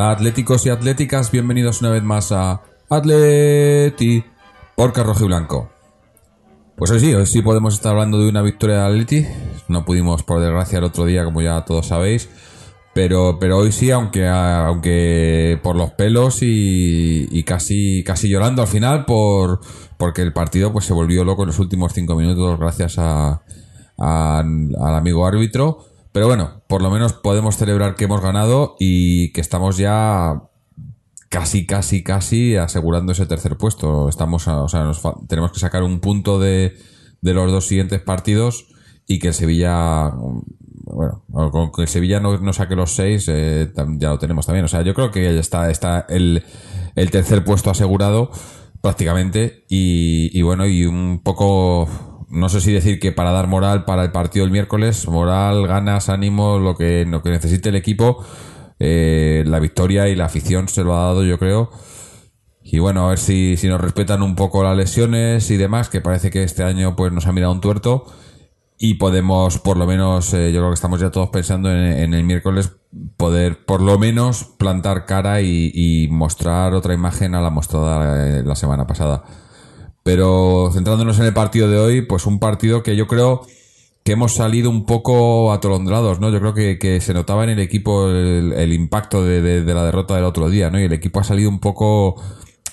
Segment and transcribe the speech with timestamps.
[0.00, 4.22] Hola atléticos y atléticas, bienvenidos una vez más a Atleti
[4.76, 5.70] por Rojo y Blanco.
[6.76, 9.26] Pues hoy sí, hoy sí podemos estar hablando de una victoria de Atleti.
[9.66, 12.30] No pudimos, por desgracia, el otro día, como ya todos sabéis.
[12.94, 19.04] Pero, pero hoy sí, aunque, aunque por los pelos y, casi, casi llorando al final
[19.04, 19.58] por,
[19.96, 23.42] porque el partido pues se volvió loco en los últimos cinco minutos gracias a-
[23.96, 25.87] al amigo árbitro.
[26.18, 30.42] Pero bueno, por lo menos podemos celebrar que hemos ganado y que estamos ya
[31.28, 34.08] casi, casi, casi asegurando ese tercer puesto.
[34.08, 36.76] Estamos, a- o sea, nos tenemos que sacar un punto de,
[37.22, 38.66] los dos siguientes partidos
[39.06, 40.10] y que el Sevilla,
[40.86, 44.64] bueno, con que el Sevilla no, saque los seis, eh, ya lo tenemos también.
[44.64, 46.42] O sea, yo creo que ya está, está el,
[47.12, 48.32] tercer puesto asegurado
[48.80, 51.88] prácticamente y bueno, y un poco,
[52.30, 56.08] no sé si decir que para dar moral para el partido del miércoles, moral, ganas,
[56.08, 58.24] ánimo, lo que, lo que necesite el equipo,
[58.78, 61.70] eh, la victoria y la afición se lo ha dado, yo creo.
[62.62, 66.02] Y bueno, a ver si, si nos respetan un poco las lesiones y demás, que
[66.02, 68.04] parece que este año pues nos ha mirado un tuerto.
[68.80, 72.22] Y podemos, por lo menos, eh, yo creo que estamos ya todos pensando en, el
[72.24, 72.76] miércoles
[73.16, 78.42] poder, por lo menos, plantar cara y, y mostrar otra imagen a la mostrada eh,
[78.44, 79.24] la semana pasada.
[80.02, 83.42] Pero centrándonos en el partido de hoy, pues un partido que yo creo
[84.04, 86.30] que hemos salido un poco atolondrados, ¿no?
[86.30, 90.48] Yo creo que, se notaba en el equipo el, impacto de la derrota del otro
[90.48, 90.80] día, ¿no?
[90.80, 92.14] Y el equipo ha salido un poco,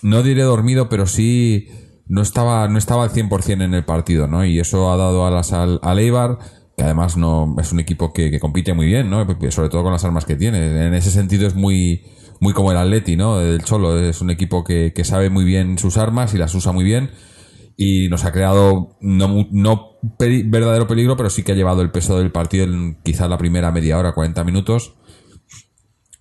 [0.02, 1.68] no diré dormido, pero sí
[2.08, 4.46] no estaba, no estaba al 100% en el partido, ¿no?
[4.46, 6.40] Y eso ha dado alas al, al Eibar,
[6.78, 9.26] que además no es un equipo que, que compite muy bien, ¿no?
[9.50, 10.88] Sobre todo con las armas que tiene.
[10.88, 12.06] En ese sentido es muy,
[12.40, 13.40] muy como el Atleti, ¿no?
[13.42, 16.84] El Cholo es un equipo que, sabe muy bien sus armas y las usa muy
[16.84, 17.12] bien
[17.78, 22.18] y nos ha creado no, no verdadero peligro, pero sí que ha llevado el peso
[22.18, 24.96] del partido en quizá la primera media hora, 40 minutos.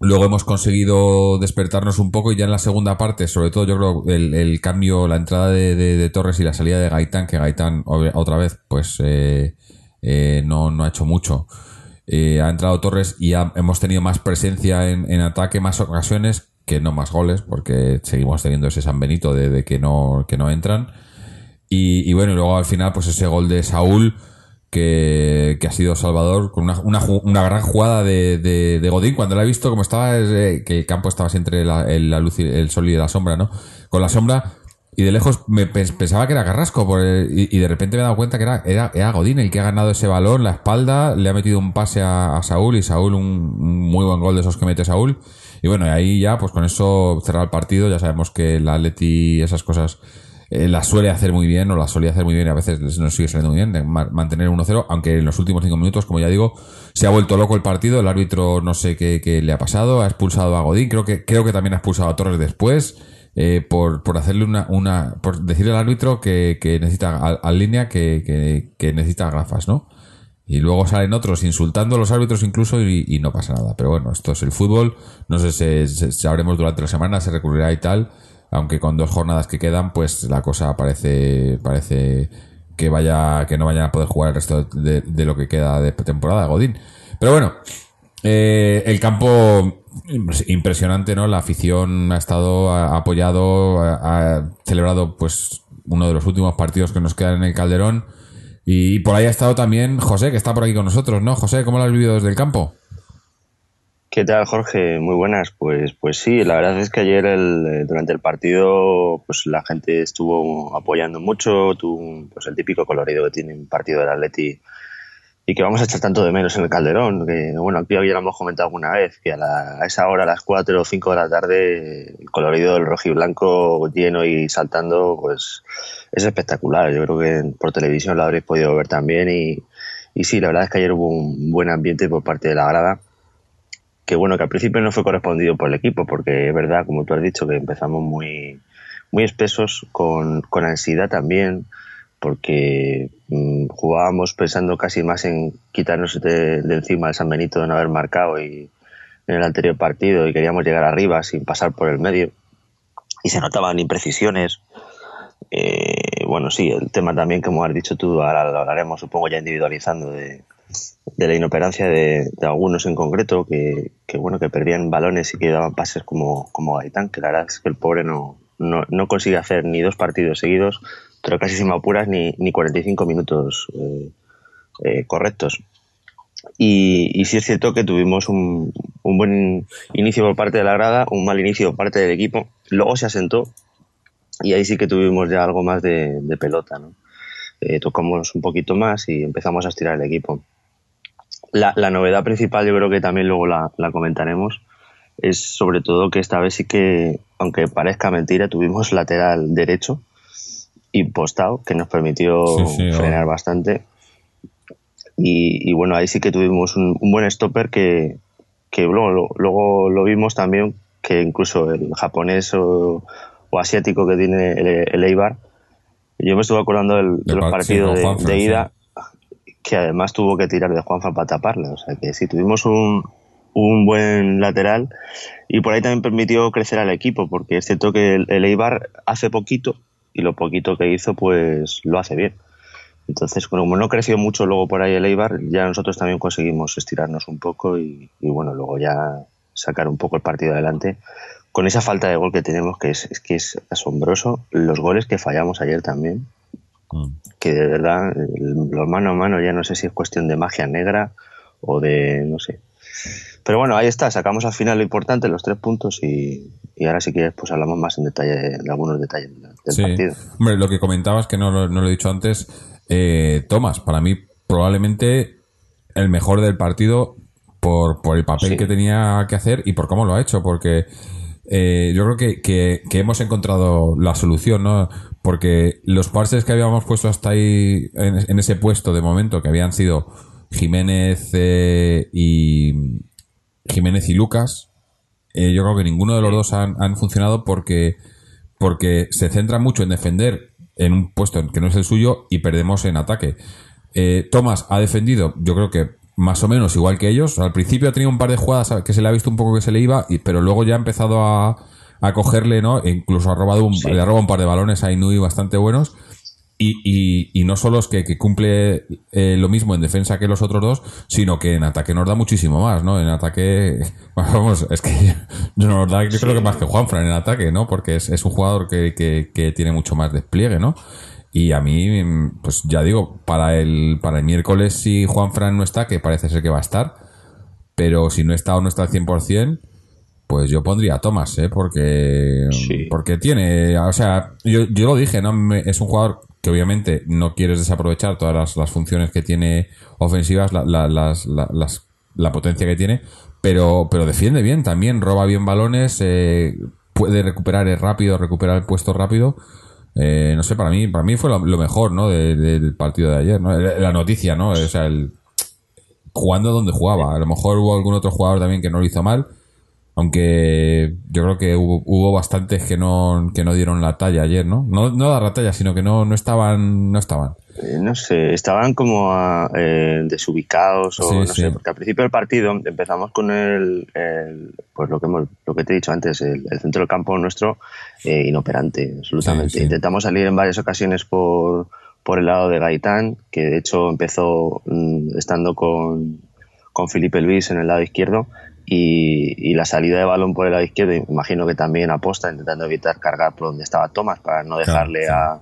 [0.00, 3.76] Luego hemos conseguido despertarnos un poco y ya en la segunda parte, sobre todo yo
[3.76, 8.36] creo el, cambio, la entrada de, Torres y la salida de Gaitán, que Gaitán otra
[8.36, 9.54] vez pues eh,
[10.02, 11.46] eh, no, no ha hecho mucho.
[12.06, 16.80] Eh, ha entrado Torres y hemos tenido más presencia en, en ataque, más ocasiones, que
[16.80, 20.88] no más goles, porque seguimos teniendo ese San Benito de, que, no, que no entran.
[21.68, 24.14] Y, bueno, y luego al final, pues ese gol de Saúl,
[24.70, 29.16] que, ha sido Salvador, con una, una, gran jugada de, Godín.
[29.16, 32.38] Cuando la he visto, como estaba, es, eh, que el campo estaba entre la, luz
[32.38, 33.50] el sol y la sombra, ¿no?
[33.88, 34.52] Con la sombra,
[34.96, 38.02] y de lejos me pens- pensaba que era Carrasco, por el- y, de repente me
[38.02, 40.50] he dado cuenta que era, era, era Godín el que ha ganado ese balón, la
[40.52, 44.34] espalda, le ha metido un pase a, Saúl, y Saúl, un, un muy buen gol
[44.34, 45.18] de esos que mete Saúl.
[45.62, 49.40] Y bueno, ahí ya, pues con eso cerrar el partido, ya sabemos que el Atleti,
[49.40, 49.98] esas cosas
[50.50, 52.78] eh, las suele hacer muy bien o las solía hacer muy bien y a veces
[52.98, 56.04] nos sigue saliendo muy bien de ma- mantener 1-0, aunque en los últimos cinco minutos,
[56.04, 56.52] como ya digo,
[56.94, 60.02] se ha vuelto loco el partido, el árbitro no sé qué, qué le ha pasado,
[60.02, 62.98] ha expulsado a Godín, creo que, creo que también ha expulsado a Torres después,
[63.36, 67.88] eh, por, por hacerle una, una, por decirle al árbitro que, que necesita, al, línea
[67.88, 69.88] que, que, que necesita gafas, ¿no?
[70.46, 73.74] Y luego salen otros insultando a los árbitros incluso y, y no pasa nada.
[73.76, 74.94] Pero bueno, esto es el fútbol.
[75.28, 78.10] No sé si se- sabremos durante la semana, se recurrirá y tal.
[78.50, 82.28] Aunque con dos jornadas que quedan, pues la cosa parece, parece
[82.76, 85.80] que vaya, que no vayan a poder jugar el resto de, de lo que queda
[85.80, 86.76] de temporada, Godín.
[87.18, 87.54] Pero bueno,
[88.22, 89.83] eh, el campo
[90.46, 91.26] impresionante, ¿no?
[91.26, 97.00] La afición ha estado, ha apoyado, ha, celebrado pues uno de los últimos partidos que
[97.00, 98.04] nos quedan en el Calderón.
[98.64, 101.36] Y por ahí ha estado también José, que está por aquí con nosotros, ¿no?
[101.36, 102.74] José, ¿cómo lo has vivido desde el campo?
[104.14, 105.00] ¿Qué tal, Jorge?
[105.00, 105.50] Muy buenas.
[105.50, 109.64] Pues, pues sí, la verdad es que ayer el, eh, durante el partido pues la
[109.64, 114.60] gente estuvo apoyando mucho, tuvo pues, el típico colorido que tiene un partido del Atleti
[115.46, 117.26] y que vamos a echar tanto de menos en el Calderón.
[117.26, 120.24] Que, bueno, aquí ya lo hemos comentado alguna vez, que a, la- a esa hora,
[120.24, 125.18] a las 4 o 5 de la tarde, el colorido del rojiblanco lleno y saltando,
[125.20, 125.62] pues
[126.12, 126.92] es espectacular.
[126.92, 129.58] Yo creo que por televisión lo habréis podido ver también y,
[130.14, 132.66] y sí, la verdad es que ayer hubo un buen ambiente por parte de la
[132.68, 133.00] grada
[134.04, 137.04] que bueno, que al principio no fue correspondido por el equipo, porque es verdad, como
[137.04, 138.60] tú has dicho, que empezamos muy,
[139.10, 141.64] muy espesos, con, con ansiedad también,
[142.24, 147.74] porque mm, jugábamos pensando casi más en quitarnos de, encima el San Benito de no
[147.74, 148.70] haber marcado y
[149.26, 152.30] en el anterior partido y queríamos llegar arriba sin pasar por el medio
[153.22, 154.60] y se notaban imprecisiones.
[155.50, 159.36] Eh, bueno, sí, el tema también, como has dicho tú, ahora lo hablaremos, supongo, ya
[159.36, 160.44] individualizando de,
[161.18, 165.74] de la inoperancia de, algunos en concreto que, bueno que perdían balones y que daban
[165.74, 169.64] pases como, como Gaitán, que la verdad es que el pobre no, no, consigue hacer
[169.64, 170.80] ni dos partidos seguidos,
[171.24, 174.10] pero casi sin apuras ni, ni 45 minutos eh,
[174.84, 175.62] eh, correctos.
[176.58, 178.72] Y, y, sí es cierto que tuvimos un,
[179.02, 182.48] un, buen inicio por parte de la grada, un mal inicio por parte del equipo,
[182.68, 183.48] luego se asentó
[184.42, 186.78] y ahí sí que tuvimos ya algo más de, pelota.
[186.78, 186.92] ¿no?
[187.62, 190.44] Eh, tocamos un poquito más y empezamos a estirar el equipo.
[191.52, 194.60] La, la, novedad principal, yo creo que también luego la, la, comentaremos,
[195.16, 200.02] es sobre todo que esta vez sí que, aunque parezca mentira, tuvimos lateral derecho
[200.94, 202.44] impostado, que nos permitió
[202.76, 203.82] frenar bastante.
[205.16, 208.16] Y, bueno, ahí sí que tuvimos un, buen stopper que,
[208.70, 213.02] que luego, luego, lo vimos también, que incluso el japonés o,
[213.52, 215.36] asiático que tiene el, Eibar,
[216.18, 218.72] yo me estuve acordando del, de, los partidos de, ida
[219.62, 221.68] que además tuvo que tirar de Juanfa para taparle.
[221.68, 223.04] O sea que sí, tuvimos un,
[223.54, 224.90] un buen lateral
[225.48, 229.30] y por ahí también permitió crecer al equipo, porque es cierto que el, Eibar hace
[229.30, 229.76] poquito
[230.14, 232.34] y lo poquito que hizo, pues lo hace bien.
[233.06, 237.28] Entonces, como no creció mucho luego por ahí el Eibar, ya nosotros también conseguimos estirarnos
[237.28, 240.96] un poco y, bueno, luego ya sacar un poco el partido adelante
[241.52, 244.46] con esa falta de gol que tenemos, que es, es que es asombroso.
[244.50, 246.26] Los goles que fallamos ayer también,
[246.94, 247.08] Mm.
[247.40, 250.66] Que de verdad, los mano a mano ya no sé si es cuestión de magia
[250.66, 251.12] negra
[251.60, 252.60] o de, no sé.
[253.44, 256.50] Pero bueno, ahí está, sacamos al final lo importante, los tres puntos y,
[256.84, 260.14] ahora si quieres pues hablamos más en detalle de, algunos detalles del partido.
[260.38, 262.48] Hombre, lo que comentabas, que no, lo he dicho antes,
[262.88, 265.40] eh, Tomás, para mí probablemente
[265.94, 267.16] el mejor del partido
[267.60, 270.86] por, por el papel que tenía que hacer y por cómo lo ha hecho, porque
[271.50, 272.40] eh, yo creo que,
[272.88, 274.88] que, hemos encontrado la solución, ¿no?
[275.22, 279.72] Porque los parses que habíamos puesto hasta ahí en, ese puesto de momento, que habían
[279.72, 280.06] sido
[280.50, 282.72] Jiménez eh, y
[283.68, 284.70] Jiménez y Lucas,
[285.34, 287.96] eh, yo creo que ninguno de los dos han, han, funcionado porque,
[288.58, 292.38] porque se centra mucho en defender en un puesto que no es el suyo y
[292.38, 293.36] perdemos en ataque.
[294.32, 297.38] Tomás ha defendido, yo creo que más o menos igual que ellos.
[297.38, 299.54] Al principio ha tenido un par de jugadas que se le ha visto un poco
[299.54, 301.56] que se le iba, y, pero luego ya ha empezado a,
[302.00, 302.82] a cogerle, ¿no?
[302.82, 305.56] E incluso ha robado un, le ha robado un par de balones a Inui bastante
[305.56, 305.94] buenos.
[306.66, 310.28] Y, y, y no solo es que, que cumple eh, lo mismo en defensa que
[310.28, 312.98] los otros dos, sino que en ataque nos da muchísimo más, ¿no?
[312.98, 313.80] En ataque,
[314.16, 315.14] vamos, es que
[315.56, 317.66] nos da, yo creo que más que Juanfran en ataque, ¿no?
[317.66, 320.74] Porque es, es un jugador que, que, que tiene mucho más despliegue, ¿no?
[321.32, 322.02] Y a mí,
[322.42, 326.30] pues ya digo, para el, para el miércoles si Juan Fran no está, que parece
[326.30, 326.94] ser que va a estar,
[327.74, 329.58] pero si no está o no está al 100%,
[330.26, 331.48] pues yo pondría a Thomas, ¿eh?
[331.48, 332.48] Porque,
[332.90, 335.54] porque tiene, o sea, yo, yo lo dije, ¿no?
[335.54, 340.64] es un jugador que obviamente no quieres desaprovechar todas las, funciones que tiene ofensivas, la,
[340.88, 341.26] las,
[342.14, 343.02] la potencia que tiene,
[343.40, 346.56] pero, pero defiende bien también, roba bien balones, eh,
[346.94, 349.36] puede recuperar rápido, recuperar el puesto rápido.
[349.96, 352.08] Eh, no sé, para mí, para mí fue lo, mejor, ¿no?
[352.08, 353.56] del partido de ayer, ¿no?
[353.58, 354.50] La noticia, ¿no?
[354.50, 355.12] O sea, el,
[356.14, 357.14] jugando donde jugaba.
[357.14, 359.26] A lo mejor hubo algún otro jugador también que no lo hizo mal.
[359.96, 364.66] Aunque yo creo que hubo, bastantes que no, que no dieron la talla ayer, ¿no?
[364.68, 367.34] No, no dar la talla, sino que no, no estaban, no estaban.
[367.62, 369.14] Eh, no sé, estaban como
[369.54, 373.86] eh, desubicados o no sé, porque al principio del partido empezamos con el,
[374.72, 377.58] pues lo que hemos, lo que te he dicho antes, el, centro del campo nuestro
[378.02, 379.62] eh, inoperante, absolutamente.
[379.62, 381.68] Intentamos salir en varias ocasiones por,
[382.02, 386.18] por el lado de Gaitán, que de hecho empezó mm, estando con,
[386.72, 388.26] con Felipe Luis en el lado izquierdo
[388.66, 392.64] y, y, la salida de balón por el lado izquierdo, imagino que también aposta, intentando
[392.64, 395.40] evitar cargar por donde estaba Tomás para no dejarle a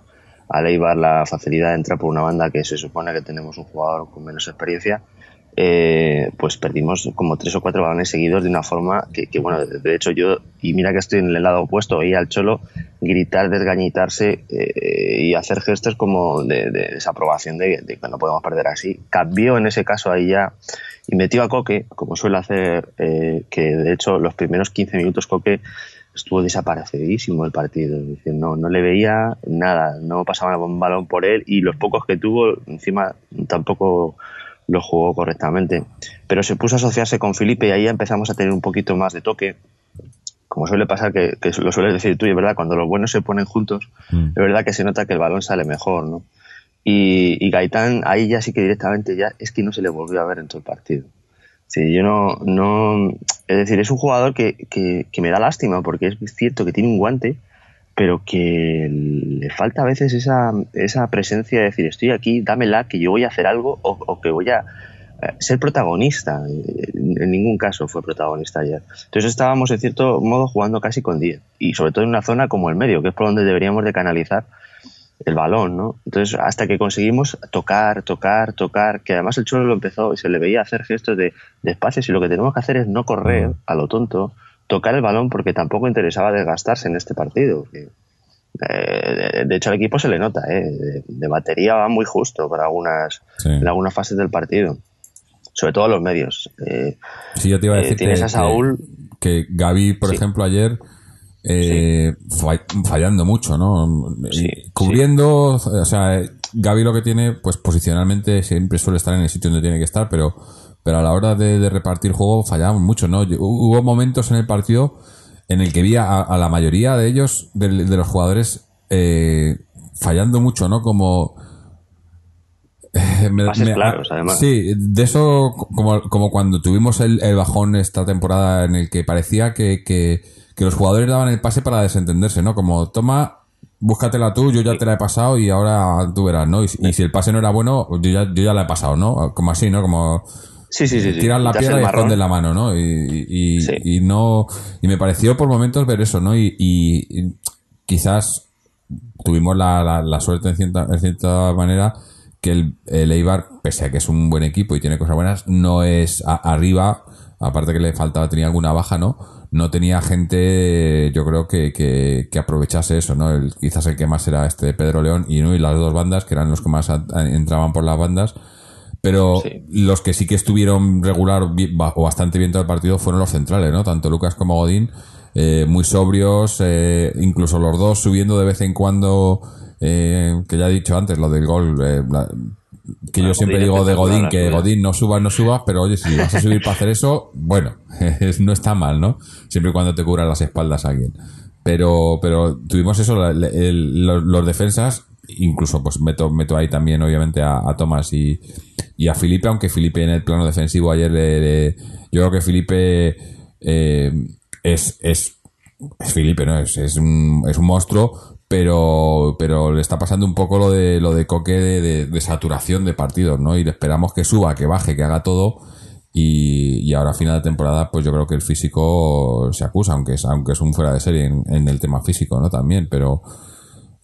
[0.52, 3.64] a Leibar la facilidad de entrar por una banda que se supone que tenemos un
[3.64, 5.00] jugador con menos experiencia,
[5.56, 9.94] eh, pues perdimos como tres o cuatro balones seguidos de una forma que, bueno, de
[9.94, 12.60] hecho yo, y mira que estoy en el lado opuesto, oí al Cholo
[13.00, 19.00] gritar, desgañitarse eh, y hacer gestos como de, desaprobación de, que no podemos perder así.
[19.08, 20.52] Cambió en ese caso ahí ya
[21.06, 25.26] y metió a Coque, como suele hacer, eh, que de hecho los primeros 15 minutos
[25.26, 25.60] Coque
[26.14, 27.98] estuvo desaparecidísimo el partido.
[28.26, 32.16] no, no le veía nada, no pasaba un balón por él y los pocos que
[32.16, 33.14] tuvo, encima
[33.48, 34.16] tampoco
[34.68, 35.84] lo jugó correctamente.
[36.26, 39.12] Pero se puso a asociarse con Felipe y ahí empezamos a tener un poquito más
[39.12, 39.56] de toque.
[40.48, 43.22] Como suele pasar, que, lo sueles decir tú, y es verdad, cuando los buenos se
[43.22, 44.28] ponen juntos, mm.
[44.28, 46.24] es verdad que se nota que el balón sale mejor, ¿no?
[46.84, 50.20] Y, y Gaitán ahí ya sí que directamente ya es que no se le volvió
[50.20, 51.04] a ver en todo el partido.
[51.72, 53.12] Sí, yo no, no,
[53.48, 56.90] es decir, es un jugador que, que, me da lástima porque es cierto que tiene
[56.90, 57.36] un guante,
[57.94, 62.98] pero que le falta a veces esa, esa presencia de decir, estoy aquí, dámela, que
[62.98, 64.66] yo voy a hacer algo o, que voy a
[65.22, 66.42] eh, ser protagonista.
[66.46, 68.82] En ningún caso fue protagonista ayer.
[69.06, 71.40] Entonces estábamos, en cierto modo, jugando casi con 10.
[71.58, 73.94] Y sobre todo en una zona como el medio, que es por donde deberíamos de
[73.94, 74.44] canalizar
[75.24, 75.96] el balón, ¿no?
[76.04, 80.28] Entonces, hasta que conseguimos tocar, tocar, tocar, que además el Cholo lo empezó y se
[80.28, 83.04] le veía hacer gestos de, de espacios y lo que tenemos que hacer es no
[83.04, 84.32] correr a lo tonto,
[84.66, 87.66] tocar el balón porque tampoco interesaba desgastarse en este partido.
[87.70, 87.88] que,
[88.68, 90.62] eh, de, hecho, al equipo se le nota, ¿eh?
[90.70, 93.48] de, de batería va muy justo para algunas, Sí.
[93.48, 94.76] en algunas fases del partido.
[95.54, 96.50] Sobre todo los medios.
[96.66, 96.96] Eh,
[97.34, 98.78] Sí, yo te iba a eh, decir tienes que, a Saúl,
[99.20, 100.16] que, que Gaby, por Sí.
[100.16, 100.78] ejemplo, ayer
[101.44, 104.14] eh, fa- fallando mucho, ¿no?
[104.30, 109.20] Sí, cubriendo, o sea, eh, Gaby lo que tiene, pues posicionalmente siempre suele estar en
[109.22, 110.34] el sitio donde tiene que estar, pero,
[110.82, 113.22] pero a la hora de, de repartir juego fallamos mucho, ¿no?
[113.24, 114.98] Hu- Hubo momentos en el partido
[115.48, 119.58] en el que vi a, a la mayoría de ellos, de, de los jugadores, eh,
[120.00, 120.80] fallando mucho, ¿no?
[120.82, 121.34] Como...
[122.92, 124.38] eh, me- me- claros, además.
[124.38, 129.04] Sí, de eso, como, como cuando tuvimos el, el bajón esta temporada en el que
[129.04, 130.22] parecía que, que,
[130.56, 132.54] que los jugadores daban el pase para desentenderse, ¿no?
[132.54, 133.38] Como, toma,
[133.80, 136.62] búscatela tú, yo ya te la he pasado y ahora tú verás, ¿no?
[136.62, 138.66] Y, si- y si el pase no era bueno, yo ya, yo ya la he
[138.66, 139.32] pasado, ¿no?
[139.34, 139.82] Como así, ¿no?
[139.82, 140.22] Como
[140.70, 141.18] sí, sí, sí.
[141.18, 141.98] tiras la piedra y marrón.
[142.00, 142.76] escondes la mano, ¿no?
[142.76, 143.72] Y, y, Sí.
[143.84, 144.46] y no
[144.80, 146.36] y me pareció por momentos ver eso, ¿no?
[146.36, 147.36] Y, y- y
[147.86, 148.48] quizás
[149.24, 151.94] tuvimos la, la- la suerte en cierta, en cierta manera
[152.40, 155.46] que el, el Eibar, pese a que es un buen equipo y tiene cosas buenas,
[155.46, 157.04] no es a- arriba,
[157.40, 159.16] aparte que le faltaba, tenía alguna baja, ¿no?
[159.52, 163.30] No tenía gente, yo creo que, que, que aprovechase eso, ¿no?
[163.30, 165.54] El- quizás el que más era este Pedro León y, ¿no?
[165.54, 168.34] y las dos bandas, que eran los que más a- a- entraban por las bandas.
[169.02, 169.62] Pero Sí.
[169.68, 171.42] los que sí que estuvieron regular
[171.94, 173.84] o bastante bien todo el partido fueron los centrales, ¿no?
[173.84, 174.90] Tanto Lucas como Godín,
[175.34, 179.40] eh, muy sobrios, eh, incluso los dos subiendo de vez en cuando,
[179.80, 182.28] eh, que ya he dicho antes, lo del gol, eh, la-
[183.12, 184.50] que yo siempre digo de Godín, que.
[184.50, 187.76] Godín no subas, no subas, pero oye, si vas a subir para hacer eso, bueno,
[188.40, 189.18] no está mal, ¿no?
[189.48, 191.12] Siempre y cuando te cubran las espaldas a alguien.
[191.62, 196.68] Pero, pero tuvimos eso, la- el- el- los, los defensas, incluso pues meto, meto ahí
[196.68, 198.40] también obviamente a, a Tomás y,
[198.96, 201.76] y a Felipe, aunque Felipe en el plano defensivo ayer, le- le-
[202.10, 203.16] yo creo que Felipe
[203.60, 204.12] eh,
[204.64, 205.40] es, es,
[206.00, 206.58] es Felipe, ¿no?
[206.58, 211.00] Es, es, un, es un monstruo, pero, pero le está pasando un poco lo de,
[211.00, 213.56] lo de Coque de, de- de saturación de partidos, ¿no?
[213.56, 215.56] Y le esperamos que suba, que baje, que haga todo.
[216.12, 219.94] Y, y ahora a final de temporada, pues yo creo que el físico se acusa,
[219.94, 222.50] aunque es, aunque es un fuera de serie en, en el tema físico, ¿no?
[222.50, 223.22] También, pero.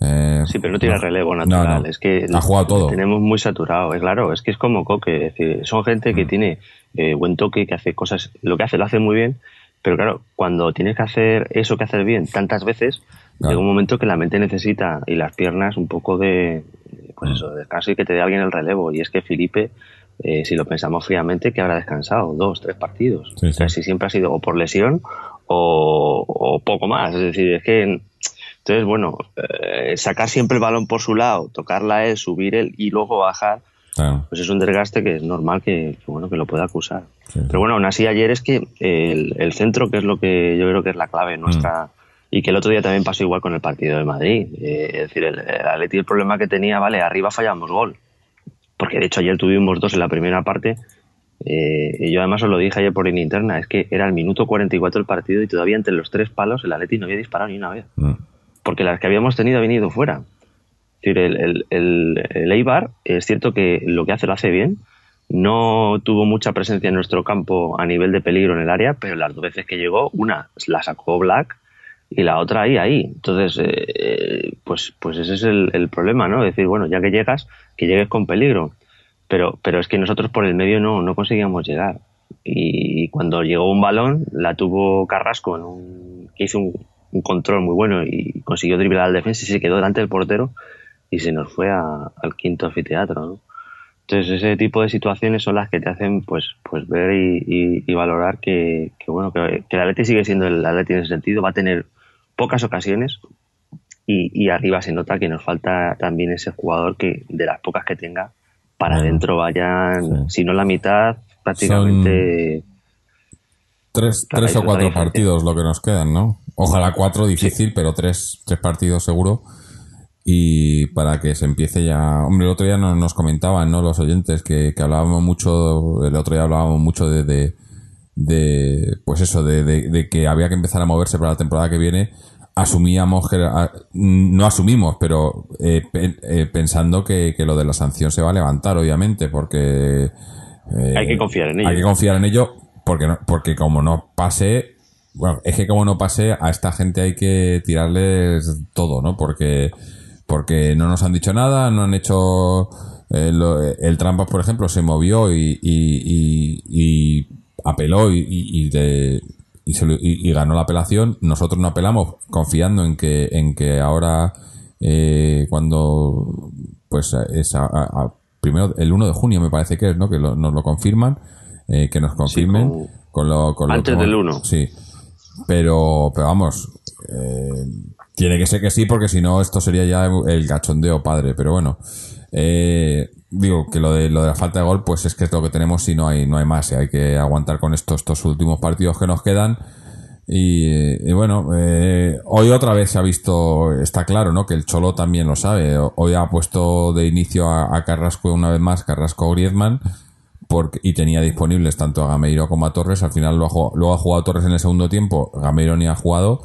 [0.01, 1.01] eh, Sí, pero no tiene no.
[1.03, 1.83] relevo natural.
[1.83, 1.89] no.
[1.89, 2.87] Es que Ha jugado todo.
[2.89, 3.93] tenemos muy saturado.
[3.93, 5.27] Es claro, es que es como Coque.
[5.27, 6.17] Es decir, son gente Mm.
[6.17, 6.59] que tiene
[6.95, 8.31] eh, buen toque, que hace cosas.
[8.41, 9.37] Lo que hace lo hace muy bien.
[9.83, 13.01] Pero claro, cuando tienes que hacer eso que haces bien tantas veces,
[13.39, 13.51] Claro.
[13.53, 16.63] llega un momento que la mente necesita y las piernas un poco de,
[17.17, 17.35] pues Mm.
[17.35, 18.93] eso, de descanso y que te dé alguien el relevo.
[18.93, 19.71] Y es que Felipe,
[20.23, 23.33] eh, si lo pensamos fríamente, que habrá descansado dos, tres partidos.
[23.37, 25.01] Sí, O sea, si siempre ha sido o por lesión
[25.47, 27.15] o, o poco más.
[27.15, 32.07] Es decir, es que entonces, bueno, eh, sacar siempre el balón por su lado, tocarla
[32.07, 33.61] él, subir él y luego bajar,
[33.95, 34.27] claro.
[34.29, 37.05] pues es un desgaste que es normal que, que, bueno que lo pueda acusar.
[37.29, 37.41] Sí.
[37.47, 40.69] Pero bueno, aún así ayer es que el, el centro, que es lo que yo
[40.69, 41.98] creo que es la clave nuestra, Mm.
[42.31, 44.49] Y que el otro día también pasó igual con el partido de Madrid.
[44.61, 47.97] Eh, es decir, el, el Atleti el problema que tenía, vale, arriba fallamos gol.
[48.77, 50.77] Porque de hecho ayer tuvimos dos en la primera parte.
[51.45, 54.13] eh, y yo además os lo dije ayer por línea interna, es que era el
[54.13, 57.49] minuto 44 del partido y todavía entre los tres palos el Atleti no había disparado
[57.51, 58.13] ni una vez Mm.
[58.63, 60.21] porque las que habíamos tenido habían ido fuera.
[61.01, 64.51] Es decir, el, el, el, el Eibar es cierto que lo que hace lo hace
[64.51, 64.79] bien.
[65.31, 69.15] No tuvo mucha presencia en nuestro campo a nivel de peligro en el área, pero
[69.15, 71.57] las dos veces que llegó, una la sacó Black
[72.11, 73.03] y la otra ahí, ahí.
[73.15, 76.43] Entonces, eh, eh, pues, pues ese es el, problema, ¿no?
[76.43, 78.73] Decir, bueno, ya que llegas, que llegues con peligro.
[79.29, 82.01] Pero, pero es que nosotros por el medio no, no conseguíamos llegar.
[82.45, 86.87] Y cuando llegó un balón, la tuvo Carrasco, en un, que hizo un,
[87.23, 90.51] control muy bueno y consiguió driblar al defensa y se quedó delante del portero
[91.11, 93.41] y se nos fue a- al quinto anfiteatro, ¿no?
[94.03, 97.85] Entonces ese tipo de situaciones son las que te hacen pues pues ver y, y-
[97.87, 101.43] y valorar que, que, bueno que, que el sigue siendo el Atleti en ese sentido,
[101.43, 101.87] va a tener
[102.39, 103.19] pocas ocasiones
[104.07, 107.85] y, y arriba se nota que nos falta también ese jugador que de las pocas
[107.85, 108.33] que tenga
[108.79, 110.25] para Bueno, adentro vayan, sí.
[110.29, 112.63] si no la mitad, prácticamente
[113.91, 116.39] Tres, tres o cuatro partidos lo que nos quedan, ¿no?
[116.55, 119.43] Ojalá cuatro, difícil, pero tres, tres partidos seguro.
[120.25, 122.23] y para que se empiece ya.
[122.25, 123.83] Hombre, el otro día nos, nos comentaban, ¿no?
[123.83, 127.55] Los oyentes que, que hablábamos mucho, el otro día hablábamos mucho de, de,
[128.21, 131.71] de, pues eso, de, de, de que había que empezar a moverse para la temporada
[131.71, 132.11] que viene.
[132.57, 137.73] Asumíamos que, a- no asumimos, pero eh, pe- eh, pensando que, que lo de la
[137.73, 140.05] sanción se va a levantar, obviamente, porque
[140.77, 141.69] eh, Hay que confiar en ello.
[141.69, 144.77] Hay que confiar en ello porque, no- porque como no pase,
[145.15, 149.17] bueno, es que como no pase, a esta gente hay que tirarles todo, ¿no?
[149.17, 149.71] Porque,
[150.27, 152.69] porque no nos han dicho nada, no han hecho...
[153.11, 158.67] eh, lo- el Trampas, por ejemplo, se movió y, y, y- y apeló y, y,
[158.67, 159.23] y de-
[159.65, 161.19] y se y- ganó la apelación.
[161.21, 164.33] Nosotros no apelamos confiando en que, en que ahora,
[164.81, 166.51] eh, cuando,
[166.89, 170.09] pues, es a- primero, el 1 de junio me parece que es, ¿no?
[170.09, 171.19] Que lo- nos lo confirman,
[171.69, 174.43] eh, que nos confirmen con- con, lo, con lo antes que- del 1.
[174.45, 174.69] Sí.
[175.47, 176.69] Pero, pero vamos,
[177.09, 177.65] eh,
[178.15, 181.35] tiene que ser que sí, porque si no, esto sería ya el gachondeo padre.
[181.35, 181.79] Pero bueno,
[182.33, 185.33] eh, digo que lo de, lo de la falta de gol, pues es que es
[185.33, 186.73] lo que tenemos y no hay, no hay más.
[186.73, 189.59] Y hay que aguantar con estos, estos últimos partidos que nos quedan.
[190.31, 194.45] Y, bueno, eh, hoy otra vez se ha visto, está claro, ¿no?
[194.45, 195.79] Que el Cholo también lo sabe.
[195.79, 199.81] Hoy ha puesto de inicio a, Carrasco una vez más, Carrasco Griezmann,
[200.47, 203.03] porque, y tenía disponibles tanto a Gameiro como a Torres.
[203.03, 205.95] Al final lo ha jugado- ha jugado Torres en el segundo tiempo, Gameiro ni ha
[205.95, 206.43] jugado.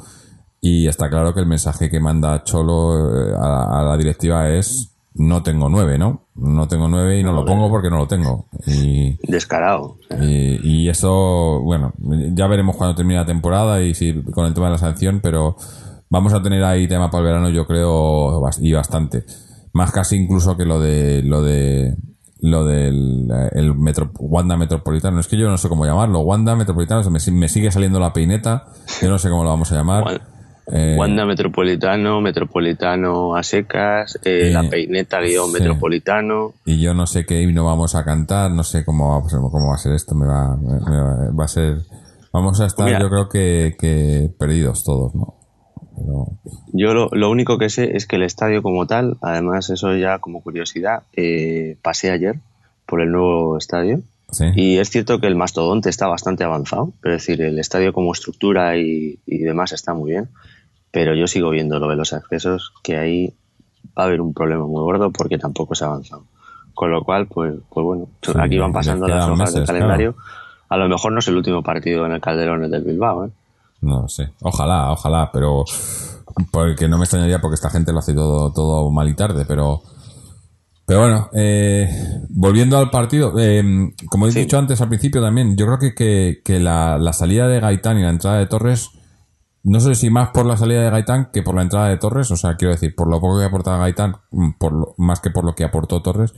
[0.62, 4.93] Y está claro que el mensaje que manda Cholo eh, a, a la directiva es
[5.14, 6.26] no tengo nueve, ¿no?
[6.34, 8.48] No tengo nueve y no lo pongo porque no lo tengo.
[8.66, 9.96] Y, Descarado.
[10.20, 11.92] y, y eso, bueno,
[12.32, 15.56] ya veremos cuando termine la temporada y si con el tema de la sanción, pero
[16.10, 19.24] vamos a tener ahí tema para el verano, yo creo, y bastante.
[19.72, 21.96] Más casi incluso que lo de lo de
[22.40, 25.18] lo del eh, el metro, Wanda Metropolitano.
[25.20, 26.20] Es que yo no sé cómo llamarlo.
[26.20, 28.66] Wanda Metropolitano, se me, me sigue saliendo la peineta.
[29.00, 30.20] Yo no sé cómo lo vamos a llamar.
[30.72, 35.52] Eh, Wanda Metropolitano, Metropolitano a secas, eh, Eh, la peineta guion sí.
[35.54, 36.52] Metropolitano.
[36.64, 39.40] y yo no sé qué himno vamos a cantar, no sé cómo va, a ser-
[39.40, 41.78] cómo va a ser esto, me va, me- va, va a ser,
[42.32, 42.98] vamos a estar Mira.
[43.00, 45.34] yo creo que, que perdidos todos, ¿no?
[45.96, 46.26] Pero,
[46.72, 50.18] Yo lo, lo único que sé es que el estadio como tal, además eso ya
[50.18, 52.36] como curiosidad, eh, pasé ayer
[52.86, 54.00] por el nuevo estadio
[54.34, 58.12] sí, y es cierto que el mastodonte está bastante avanzado, es decir, el estadio como
[58.12, 60.28] estructura y, y demás está muy bien,
[60.90, 63.34] pero yo sigo viendo lo de los accesos, que ahí
[63.98, 66.24] va a haber un problema muy gordo porque tampoco se ha avanzado.
[66.74, 70.16] Con lo cual, pues, pues bueno, Sí, aquí van pasando las hojas del meses, calendario.
[70.68, 73.30] A lo mejor no es el último partido en el Calderón el del Bilbao, ¿eh?
[73.80, 75.64] no sé, ojalá, ojalá, pero
[76.50, 79.82] porque no me extrañaría porque esta gente lo hace todo, todo mal y tarde, pero
[80.86, 81.88] pero bueno, eh,
[82.28, 83.62] volviendo al partido, eh,
[84.10, 84.40] como he Sí.
[84.40, 87.98] dicho antes al principio también, yo creo que, que, que la, la salida de Gaitán
[87.98, 88.90] y la entrada de Torres,
[89.62, 92.30] no sé si más por la salida de Gaitán que por la entrada de Torres,
[92.30, 95.30] o sea, quiero decir, por lo poco que aportaba Gaitán, mm, por lo- más que
[95.30, 96.34] por lo que aportó Torres,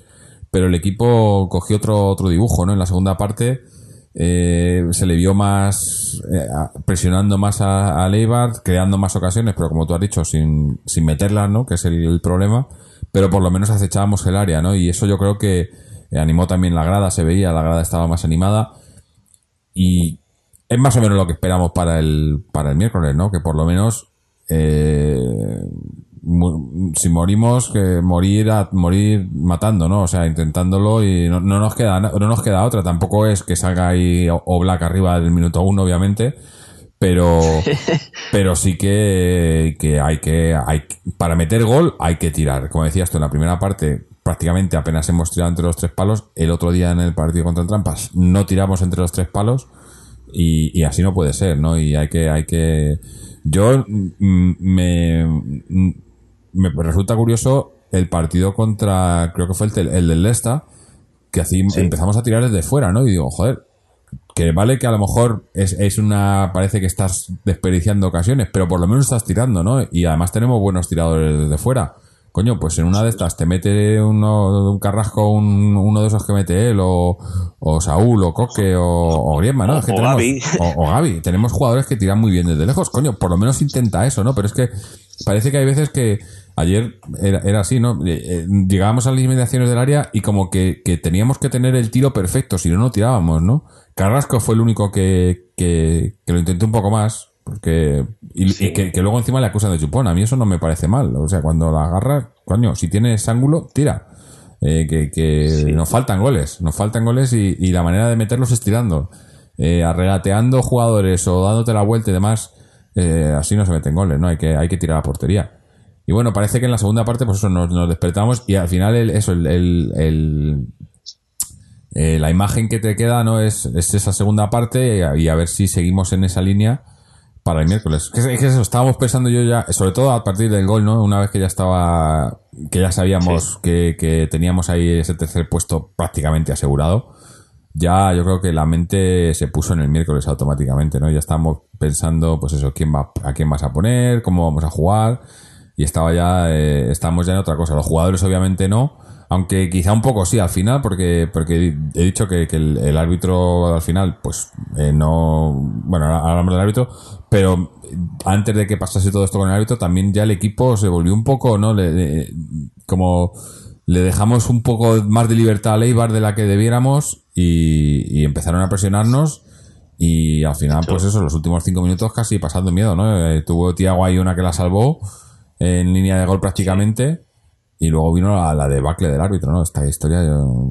[0.53, 2.73] pero el equipo cogió otro, otro dibujo, ¿no?
[2.73, 3.63] En la segunda parte
[4.15, 6.47] eh, se le vio más eh,
[6.87, 11.05] presionando más a, a Leibart, creando más ocasiones, pero como tú has dicho, sin, sin
[11.05, 11.67] meterlas, ¿no?
[11.67, 12.67] Que es el, el problema,
[13.17, 14.75] pero por lo menos acechábamos el área, ¿no?
[14.75, 15.71] Y eso yo creo que
[16.11, 18.75] eh, animó también la grada, se veía, la grada estaba más animada
[19.73, 20.21] y
[20.69, 23.31] es más o menos lo que esperamos para el, para el miércoles, ¿no?
[23.31, 24.09] Que por lo menos
[24.51, 25.19] eh,
[26.95, 30.03] si morimos, que morir a, morir matando, ¿no?
[30.03, 32.83] O sea, intentándolo y no, no nos queda no nos queda otra.
[32.83, 36.35] Tampoco es que salga ahí o o Black arriba del minuto uno, obviamente,
[36.99, 37.41] pero
[38.33, 40.85] pero sí que, que hay que hay
[41.19, 42.69] para meter gol hay que tirar.
[42.71, 46.25] Como decías tú en la primera parte prácticamente apenas hemos tirado entre los tres palos.
[46.35, 49.69] El otro día en el partido contra el Trampas no tiramos entre los tres palos
[50.33, 51.79] y, y así no puede ser, ¿no?
[51.79, 52.99] Y hay que, hay que,
[53.45, 55.95] yo mm, me, mm,
[56.53, 60.63] me resulta curioso el partido contra, creo que fue el, el del Leicester,
[61.31, 63.07] que así empezamos a tirar desde fuera, ¿no?
[63.07, 63.66] Y digo, joder,
[64.37, 68.69] que vale que a lo mejor es, es una, parece que estás desperdiciando ocasiones, pero
[68.69, 69.83] por lo menos estás tirando, ¿no?
[69.91, 71.95] Y además tenemos buenos tiradores desde fuera.
[72.33, 76.27] Coño, pues en una de estas te mete uno, un carrasco, un- uno de esos
[76.27, 77.17] que mete él, o,
[77.59, 79.79] o Saúl, o Coque, o, o Griezmann, ¿no?
[79.79, 80.41] Es que O tenemos- Gavi.
[80.61, 81.21] O, o Gavi.
[81.23, 82.91] Tenemos jugadores que tiran muy bien desde lejos.
[82.91, 84.35] Coño, por lo menos intenta eso, ¿no?
[84.35, 84.69] Pero es que
[85.25, 86.19] parece que hay veces que
[86.57, 88.05] ayer era, era así, ¿no?
[88.07, 91.77] Eh, eh, Llegábamos a las inmediaciones del área y como que, que teníamos que tener
[91.77, 93.65] el tiro perfecto, si no, no tirábamos, ¿no?
[93.95, 97.31] Carrasco fue el único que, que, que lo intentó un poco más.
[97.45, 100.09] Porque, y, y que, que luego encima le acusan de chupón.
[100.09, 101.15] A mí eso no me parece mal.
[101.15, 104.09] O sea, cuando la agarras, coño, si tienes ángulo, tira.
[104.61, 106.61] Eh, que que nos faltan goles.
[106.61, 109.11] Nos faltan goles y, y la manera de meterlos es tirando.
[109.59, 112.53] Eh, arregateando jugadores o dándote la vuelta y demás.
[112.97, 114.27] eh, así no se meten goles, ¿no?
[114.29, 115.56] Hay que, hay que tirar a portería.
[116.07, 118.69] Y bueno, parece que en la segunda parte, pues eso, nos, nos despertamos y al
[118.69, 120.67] final el, eso, el, el- el-
[121.95, 125.29] eh, la imagen que te queda no es, es esa segunda parte y a, y
[125.29, 126.83] a ver si seguimos en esa línea
[127.43, 128.11] para el miércoles.
[128.13, 131.03] Que es, es eso, estábamos pensando yo ya, sobre todo a partir del gol, ¿no?
[131.03, 132.41] Una vez que ya estaba,
[132.71, 137.15] que ya sabíamos que, que teníamos ahí ese tercer puesto prácticamente asegurado,
[137.73, 141.11] ya yo creo que la mente se puso en el miércoles automáticamente, ¿no?
[141.11, 144.71] Ya estábamos pensando, pues eso, quién va, a quién vas a poner, cómo vamos a
[144.71, 145.21] jugar,
[145.77, 147.75] y estaba ya, eh, estábamos ya en otra cosa.
[147.75, 152.29] Los jugadores obviamente no, aunque quizá un poco sí al final, porque, porque he dicho
[152.29, 155.53] que, que el, el árbitro al final, pues eh, no,
[155.85, 156.89] bueno, hablamos del árbitro,
[157.29, 157.73] pero
[158.25, 161.13] antes de que pasase todo esto con el árbitro, también ya el equipo se volvió
[161.13, 161.75] un poco, ¿no?
[161.75, 162.33] Le- le-
[162.87, 163.33] como
[163.85, 168.25] le dejamos un poco más de libertad a Leibar de la que debiéramos y, y
[168.25, 169.43] empezaron a presionarnos
[169.99, 173.29] y al final, pues eso, los últimos cinco minutos casi pasando miedo, ¿no?
[173.31, 175.01] Eh, tuvo Tiago ahí una que la salvó
[175.59, 177.25] en línea de gol prácticamente
[177.79, 179.63] y luego vino la, la debacle del árbitro, ¿no?
[179.63, 180.71] Esta historia yo...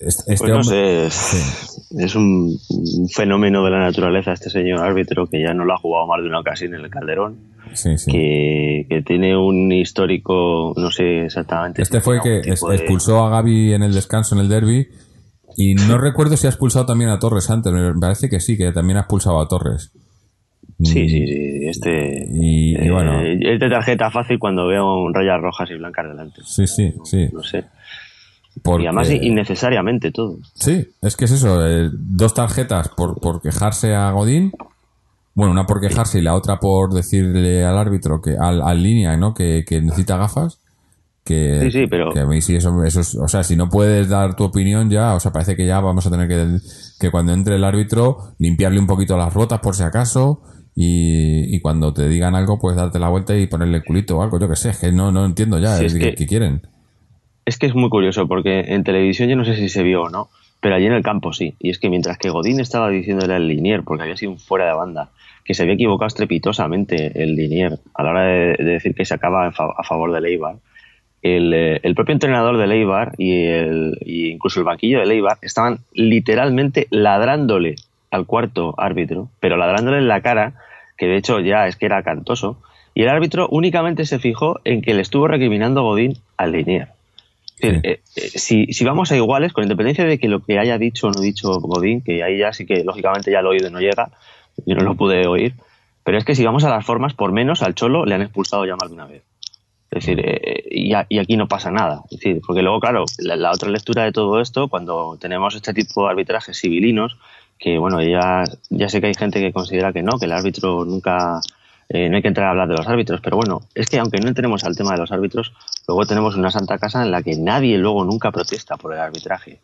[0.00, 4.80] Este, Pues no hombre- sé, es, es un, un fenómeno de la naturaleza este señor
[4.80, 7.36] árbitro que ya no lo ha jugado más de una ocasión en el Calderón,
[7.72, 8.10] Sí, sí.
[8.10, 11.82] que, que tiene un histórico, no sé exactamente.
[11.82, 14.88] Este si fue el que de- expulsó a Gaby en el descanso en el derby.
[15.56, 17.72] Y no recuerdo si ha expulsado también a Torres antes.
[17.72, 19.92] Me parece que sí, que también ha expulsado a Torres.
[20.82, 21.58] Sí, sí, sí.
[21.68, 22.26] Este.
[22.32, 26.40] Y, y eh, bueno, es de tarjeta fácil cuando veo rayas rojas y blancas delante.
[26.44, 27.28] sí, sí, sí.
[27.32, 27.64] No sé.
[28.62, 30.38] Porque, Y además innecesariamente todo.
[30.54, 31.66] Sí, es que es eso.
[31.66, 34.52] eh, dos tarjetas por, por quejarse a Godín.
[35.34, 39.14] Bueno, una por quejarse y la otra por decirle al árbitro que al, al línea,
[39.18, 39.34] ¿no?
[39.34, 40.60] Que, que necesita gafas.
[41.24, 43.68] Que, Sí, sí, pero- que a mí sí, eso, eso es- o sea, si no
[43.68, 46.58] puedes dar tu opinión ya, o sea, parece que ya vamos a tener que,
[47.00, 50.40] que cuando entre el árbitro, limpiarle un poquito las rotas por si acaso,
[50.76, 54.22] y, y cuando te digan algo, pues darte la vuelta y ponerle el culito o
[54.22, 56.60] algo, yo que sé, es que no, no entiendo ya, Sí, es que, que- quieren.
[57.46, 60.10] Es que es muy curioso porque en televisión yo no sé si se vio o
[60.10, 60.28] no,
[60.60, 61.54] pero allí en el campo sí.
[61.60, 64.66] Y es que mientras que Godín estaba diciéndole al Linier, porque había sido un fuera
[64.66, 65.10] de banda,
[65.44, 69.14] que se había equivocado estrepitosamente el Linier a la hora de, de decir que se
[69.14, 70.56] acaba a favor de Leibar,
[71.22, 75.38] el, eh, el propio entrenador de Leibar y, el, y incluso el banquillo de Leibar
[75.40, 77.76] estaban literalmente ladrándole
[78.10, 80.54] al cuarto árbitro, pero ladrándole en la cara,
[80.96, 82.60] que de hecho ya es que era cantoso,
[82.94, 86.88] y el árbitro únicamente se fijó en que le estuvo recriminando Godín al Linier.
[87.58, 87.68] Sí.
[87.68, 91.08] eh, eh, si, si vamos a iguales, con independencia de que lo que haya dicho
[91.08, 94.10] o no dicho Godín, que ahí ya sí que lógicamente ya el oído no llega,
[94.66, 95.54] yo no lo pude oír,
[96.04, 98.64] pero es que si vamos a las formas, por menos al Cholo le han expulsado
[98.64, 99.22] ya más de una vez.
[99.90, 102.02] Es decir, eh, y, a- y aquí no pasa nada.
[102.10, 105.72] Es decir, porque luego, claro, la, la otra lectura de todo esto, cuando tenemos este
[105.72, 107.16] tipo de arbitrajes civilinos,
[107.58, 110.84] que bueno, ya, ya sé que hay gente que considera que no, que el árbitro
[110.84, 111.40] nunca,
[111.88, 114.18] eh, no hay que entrar a hablar de los árbitros, pero bueno, es que aunque
[114.20, 115.52] no entremos al tema de los árbitros,
[115.88, 119.60] luego tenemos una santa casa en la que nadie luego nunca protesta por el arbitraje.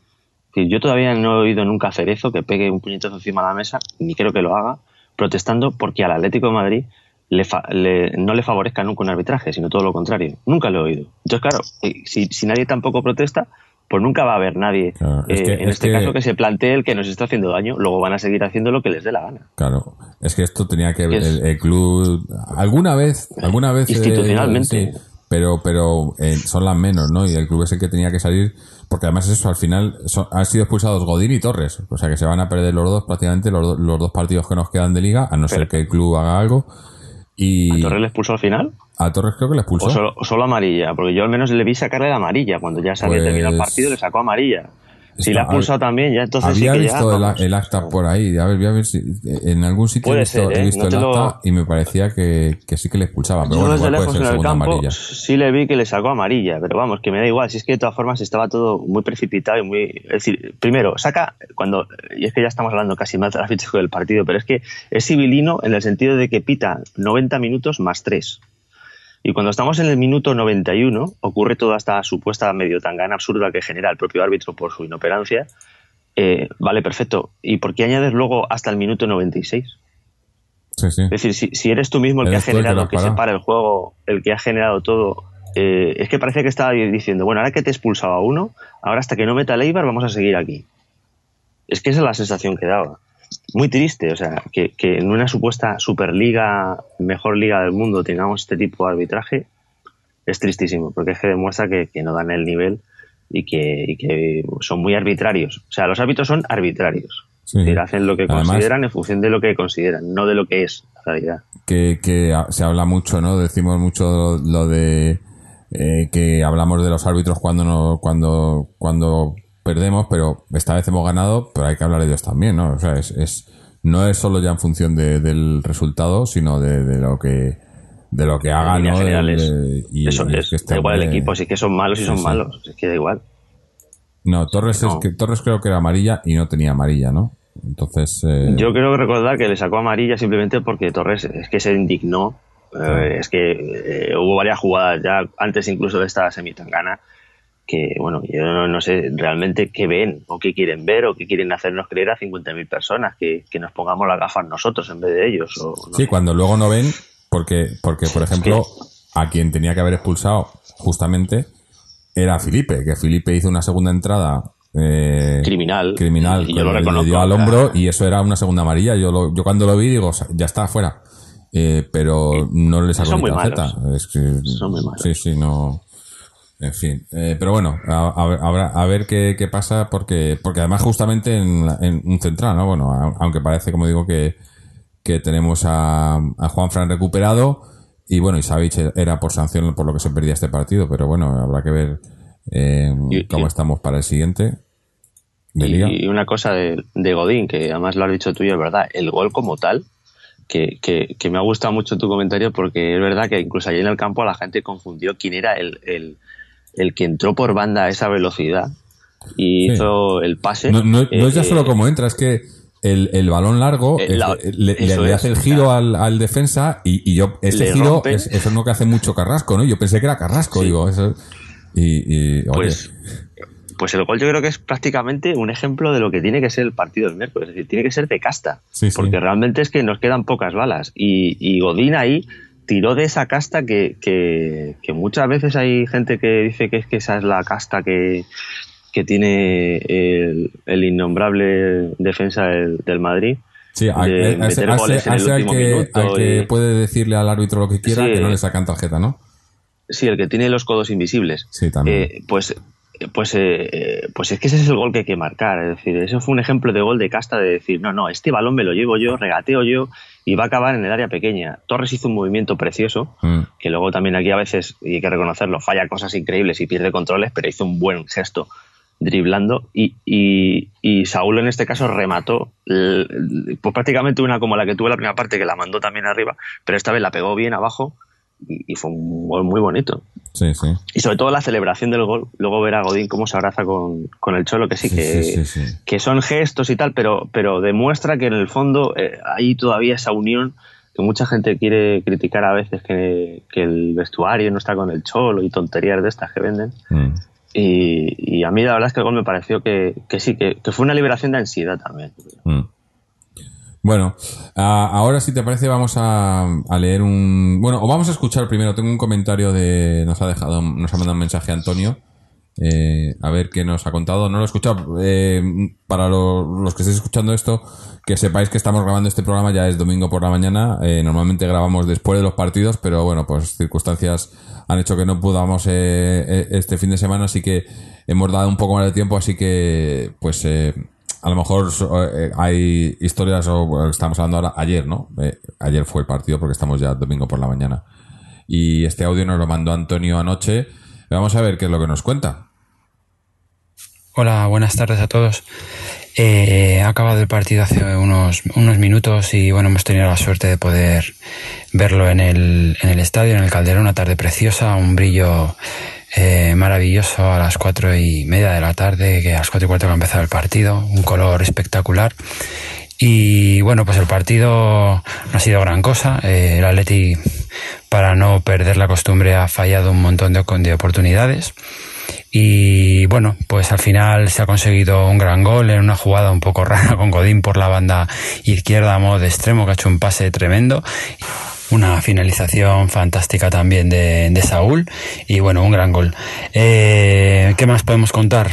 [0.55, 3.55] Yo todavía no he oído nunca a Cerezo que pegue un puñetazo encima de la
[3.55, 4.79] mesa, ni creo que lo haga,
[5.17, 6.85] protestando porque al Atlético de Madrid
[7.31, 10.37] le fa- le- no le favorezca nunca un arbitraje, sino todo lo contrario.
[10.45, 11.07] Nunca lo he oído.
[11.25, 13.49] Entonces, claro, eh, si, si nadie tampoco protesta,
[13.93, 16.23] pues nunca va a haber nadie, Claro, es eh, en es este que- caso, que
[16.23, 17.77] se plantee el que nos está haciendo daño.
[17.79, 19.47] Luego van a seguir haciendo lo que les dé la gana.
[19.55, 22.27] Claro, es que esto tenía que Es- el, el club
[22.57, 24.93] alguna vez, alguna vez eh, Institucionalmente.
[24.93, 27.25] sí, pero pero eh, son las menos, ¿no?
[27.27, 28.55] Y el club es el que tenía que salir
[28.89, 32.17] porque además eso al final son- han sido expulsados Godín y Torres, o sea que
[32.17, 34.93] se van a perder los dos prácticamente los, do- los dos partidos que nos quedan
[34.95, 36.67] de liga, a no ser que el club haga algo.
[37.37, 38.73] Y ¿A Torres le expulsó al final?
[38.99, 40.13] A Torres creo que le expulsó.
[40.17, 40.95] ¿O solo, amarilla?
[40.95, 42.59] Porque yo al menos le vi sacarle la amarilla.
[42.61, 44.71] Cuando ya se había Pues- terminado el partido, le sacó amarilla.
[45.19, 47.41] Si Está- le ha expulsado también, ya entonces sí Había que ya, visto el, vamos,
[47.43, 48.99] el acta por ahí, a ver, voy a ver si
[49.45, 50.65] en algún sitio he visto, ser, he ¿eh?
[50.65, 53.43] visto No te el lo- acta y me parecía que, que sí que le expulsaba,
[53.43, 54.91] pero Yo bueno, desde igual puede ser en el campo amarilla.
[54.91, 57.51] sí le vi que le sacó amarilla, pero vamos, que me da igual.
[57.51, 59.83] Si es que de todas formas estaba todo muy precipitado y muy.
[60.05, 61.35] Es decir, primero, saca.
[61.55, 64.63] cuando Y es que ya estamos hablando casi más del del partido, pero es que
[64.91, 68.41] es civilino en el sentido de que pita 90 minutos más 3.
[69.23, 73.63] Y cuando estamos en el minuto 91, ocurre toda esta supuesta medio tangana absurda que
[73.63, 75.47] genera el propio árbitro por su inoperancia.
[76.17, 77.31] Eh, vale, perfecto.
[77.41, 79.65] ¿Y por qué añades luego hasta el minuto 96?
[80.77, 81.03] Sí, sí.
[81.05, 83.13] Es decir, si, si eres tú mismo el que ha Eres que generado que, parado.
[83.13, 86.73] se para el juego, el que ha generado todo, eh, es que parece que estaba
[86.73, 88.51] diciendo, bueno, ahora que te he expulsado a uno,
[88.83, 90.65] ahora hasta que no meta el Eibar vamos a seguir aquí.
[91.69, 92.99] Es que esa es la sensación que daba.
[93.55, 98.43] Muy triste, o sea, que, que en una supuesta superliga, mejor liga del mundo, tengamos
[98.43, 99.47] este tipo de arbitraje,
[100.27, 102.81] es tristísimo, porque es que demuestra que, que no dan el nivel
[103.31, 105.59] y que, y que son muy arbitrarios.
[105.69, 107.27] O sea, los árbitros son arbitrarios.
[107.47, 110.47] Es decir, hacen lo que consideran en función de lo que consideran, no de lo
[110.47, 111.39] que es la realidad.
[111.67, 113.37] Que, que se habla mucho, ¿no?
[113.37, 115.19] Decimos mucho lo de
[115.73, 121.05] eh, que hablamos de los árbitros cuando no, cuando cuando perdemos, pero esta vez hemos
[121.05, 122.75] ganado, pero hay que hablar de ellos también, ¿no?
[122.75, 123.49] O sea, es, es
[123.83, 127.59] no es solo ya en función del resultado, sino de, lo que
[128.11, 129.31] de lo que hagan, ¿no?
[129.91, 132.63] y, Eso es, da igual el equipo, si es que son malos y son malos,
[132.69, 133.23] es que da igual.
[134.25, 137.33] No, Torres, Es que, Torres creo que era amarilla y no tenía amarilla, ¿no?
[137.65, 138.23] Entonces.
[138.29, 138.55] Eh...
[138.57, 142.39] Yo creo que recordar que le sacó amarilla simplemente porque Torres es que se indignó
[142.81, 147.01] eh, es que eh, hubo varias jugadas ya antes incluso de esta semitangana
[147.67, 151.53] que, bueno, yo no, sé realmente qué ven o qué quieren ver o qué quieren
[151.53, 155.57] hacernos creer a 50.000 personas, que, nos pongamos las gafas nosotros en vez de ellos.
[155.59, 156.87] O, sí, cuando luego no ven,
[157.31, 158.65] porque, porque por ejemplo,
[159.15, 160.49] a quien tenía que haber expulsado
[160.79, 161.47] justamente
[162.15, 164.43] era Felipe, que Felipe hizo una segunda entrada
[164.75, 165.95] eh, criminal.
[165.97, 166.49] Criminal.
[166.49, 168.97] Y yo lo le dio al hombro y eso era una segunda amarilla.
[168.97, 171.03] Yo, yo cuando lo vi digo, ya está, fuera.
[171.53, 173.75] Eh, pero no le sacó ni tarjeta.
[173.95, 175.03] Es que, Son muy malos.
[175.03, 175.83] Sí, sí, no.
[176.63, 181.37] En fin, eh, pero bueno, a, a, ver qué, qué, pasa, porque porque además justamente
[181.37, 181.67] en,
[182.05, 182.67] un central, ¿no?
[182.67, 184.37] Bueno, aunque parece, como digo, que,
[185.03, 187.63] que tenemos a, a Juan Fran recuperado
[188.07, 188.43] y bueno, y
[188.95, 191.99] era por sanción por lo que se perdía este partido, pero bueno, habrá que ver
[192.53, 192.95] eh,
[193.29, 194.59] cómo estamos para el siguiente.
[195.55, 198.87] y, una cosa de, de Godín, que además lo has dicho tú y es verdad,
[198.95, 199.85] el gol como tal,
[200.47, 203.87] que, que, me ha gustado mucho tu comentario porque es verdad que incluso allí en
[203.89, 206.19] el campo la gente confundió quién era el, el,
[206.75, 208.71] el que entró por banda a esa velocidad
[209.37, 210.73] y hizo el pase.
[210.73, 212.43] No, es ya eh, solo como entra, es que
[212.83, 214.19] el, el balón largo eh,
[214.53, 218.55] le, hace el giro al, al defensa y, y yo ese giro es, eso es
[218.55, 219.65] lo que hace mucho Carrasco, ¿no?
[219.65, 221.15] Yo pensé que era Carrasco, digo, eso,
[221.75, 222.91] y, y pues,
[223.79, 226.51] pues el gol yo creo que es prácticamente un ejemplo de lo que tiene que
[226.51, 227.49] ser el partido del miércoles.
[227.49, 228.61] Es decir, tiene que ser de casta.
[228.95, 230.93] porque realmente es que nos quedan pocas balas.
[230.95, 232.27] Y, Godín ahí
[232.67, 236.97] tiró de esa casta que, que, muchas veces hay gente que dice que es que
[236.97, 238.25] esa es la casta que,
[238.93, 243.39] que tiene el, innombrable defensa del, Madrid.
[243.75, 247.69] Sí, de meter goles en el último que, al que puede decirle al árbitro lo
[247.69, 249.19] que quiera, que no le sacan tarjeta, ¿no?
[249.89, 251.47] Sí, el que tiene los codos invisibles.
[251.51, 252.03] Sí, también.
[252.03, 252.55] Eh, pues
[253.13, 255.63] pues, eh, pues es que ese es el gol que hay que marcar.
[255.63, 258.31] Es decir, eso fue un ejemplo de gol de casta de decir, no, no, este
[258.31, 259.89] balón me lo llevo yo, regateo yo
[260.25, 261.59] y va a acabar en el área pequeña.
[261.67, 263.41] Torres hizo un movimiento precioso, mm.
[263.59, 266.93] que luego también aquí a veces, y hay que reconocerlo, falla cosas increíbles y pierde
[266.93, 268.49] controles, pero hizo un buen gesto
[269.01, 274.91] driblando y, y, Saúl en este caso remató pues prácticamente una como la que tuve
[274.91, 277.95] la primera parte que la mandó también arriba, pero esta vez la pegó bien abajo
[278.49, 280.03] y, fue un gol muy bonito.
[280.33, 280.69] Sí, sí.
[280.95, 284.09] Y sobre todo la celebración del gol, luego ver a Godín cómo se abraza con,
[284.35, 285.45] el Cholo, que sí, que,
[285.85, 289.95] que son gestos y tal, pero, pero demuestra que en el fondo eh, hay todavía
[289.95, 290.55] esa unión
[290.95, 295.43] que mucha gente quiere criticar a veces que, el vestuario no está con el Cholo
[295.43, 296.73] y tonterías de estas que venden.
[296.91, 297.15] Mm.
[297.55, 300.85] Y, a mí la verdad es que el gol me pareció que, sí, que, fue
[300.85, 302.13] una liberación de ansiedad también.
[302.45, 302.61] Mm.
[303.83, 304.15] Bueno,
[304.55, 306.47] ahora si te parece vamos a,
[306.79, 307.59] leer un...
[307.61, 310.05] Bueno, o vamos a escuchar primero, tengo un comentario de...
[310.07, 311.99] Nos ha dejado, nos ha mandado un mensaje Antonio.
[312.61, 314.29] Eh, a ver qué nos ha contado.
[314.29, 314.99] No lo he escuchado.
[315.01, 315.43] Eh,
[315.87, 317.63] para los que estéis escuchando esto,
[318.07, 320.79] que sepáis que estamos grabando este programa ya es domingo por la mañana.
[320.83, 324.33] Eh, normalmente grabamos después de los partidos, pero bueno, pues circunstancias
[324.69, 327.65] han hecho que no podamos este fin de semana, así que
[328.07, 330.47] hemos dado un poco más de tiempo, así que pues
[331.23, 331.73] a lo mejor
[332.15, 335.09] eh, hay historias, o estamos hablando ahora, ayer, ¿no?
[335.23, 337.85] Eh, ayer fue el partido porque estamos ya domingo por la mañana.
[338.49, 340.67] Y este audio nos lo mandó Antonio anoche.
[341.09, 342.49] Vamos a ver qué es lo que nos cuenta.
[344.15, 345.45] Hola, buenas tardes a todos.
[346.17, 350.49] Eh, ha acabado el partido hace unos, unos minutos y bueno, hemos tenido la suerte
[350.49, 351.15] de poder
[351.73, 355.57] verlo en el, en el estadio, en el Calderón, una tarde preciosa, un brillo
[356.15, 359.69] eh, maravilloso a las cuatro y media de la tarde, que a las cuatro y
[359.69, 362.13] cuarto va a empezar el partido, un color espectacular.
[362.99, 366.21] Y bueno, pues el partido no ha sido gran cosa.
[366.23, 367.17] Eh, el Atleti,
[367.89, 371.55] para no perder la costumbre, ha fallado un montón de, de oportunidades.
[372.31, 376.41] Y bueno, pues al final se ha conseguido un gran gol en una jugada un
[376.41, 378.07] poco rara con Godín por la banda
[378.45, 380.85] izquierda a modo de extremo, que ha hecho un pase tremendo
[381.73, 384.87] una finalización fantástica también de, Saúl
[385.27, 386.15] y bueno, un gran gol.
[386.53, 388.51] Eh, ¿Qué más podemos contar?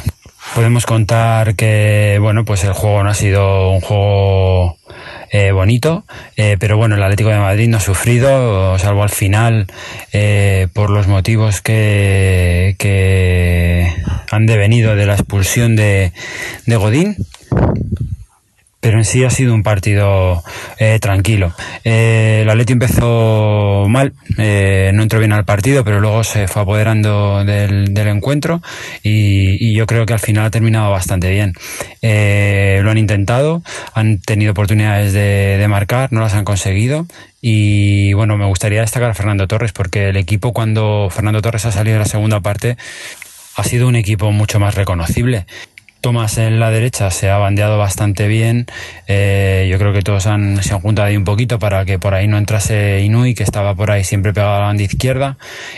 [0.56, 4.78] Podemos contar que bueno, pues el juego no ha sido un juego
[5.32, 6.06] eh, bonito,
[6.38, 9.68] eh, pero bueno, el Atlético de Madrid no ha sufrido, salvo al final
[10.74, 13.94] por los motivos que, que
[14.32, 16.14] han devenido de la expulsión de,
[16.66, 17.18] de Godín
[18.80, 20.44] pero en sí ha sido un partido
[20.78, 21.54] eh, tranquilo.
[21.84, 26.62] Eh, el Atleti empezó mal, eh, no entró bien al partido, pero luego se fue
[26.62, 28.62] apoderando del, encuentro
[29.04, 31.54] y, yo creo que al final ha terminado bastante bien.
[32.02, 33.62] lo han intentado,
[33.94, 37.06] han tenido oportunidades de, de marcar, no las han conseguido
[37.42, 41.72] y bueno, me gustaría destacar a Fernando Torres porque el equipo cuando Fernando Torres ha
[41.72, 42.78] salido de la segunda parte
[43.56, 45.46] ha sido un equipo mucho más reconocible
[46.02, 48.68] Tomás en la derecha se ha bandeado bastante bien.
[49.08, 52.14] Eh, yo creo que todos han, se han juntado ahí un poquito para que por
[52.14, 55.38] ahí no entrase Inui, que estaba por ahí siempre pegado a la banda izquierda.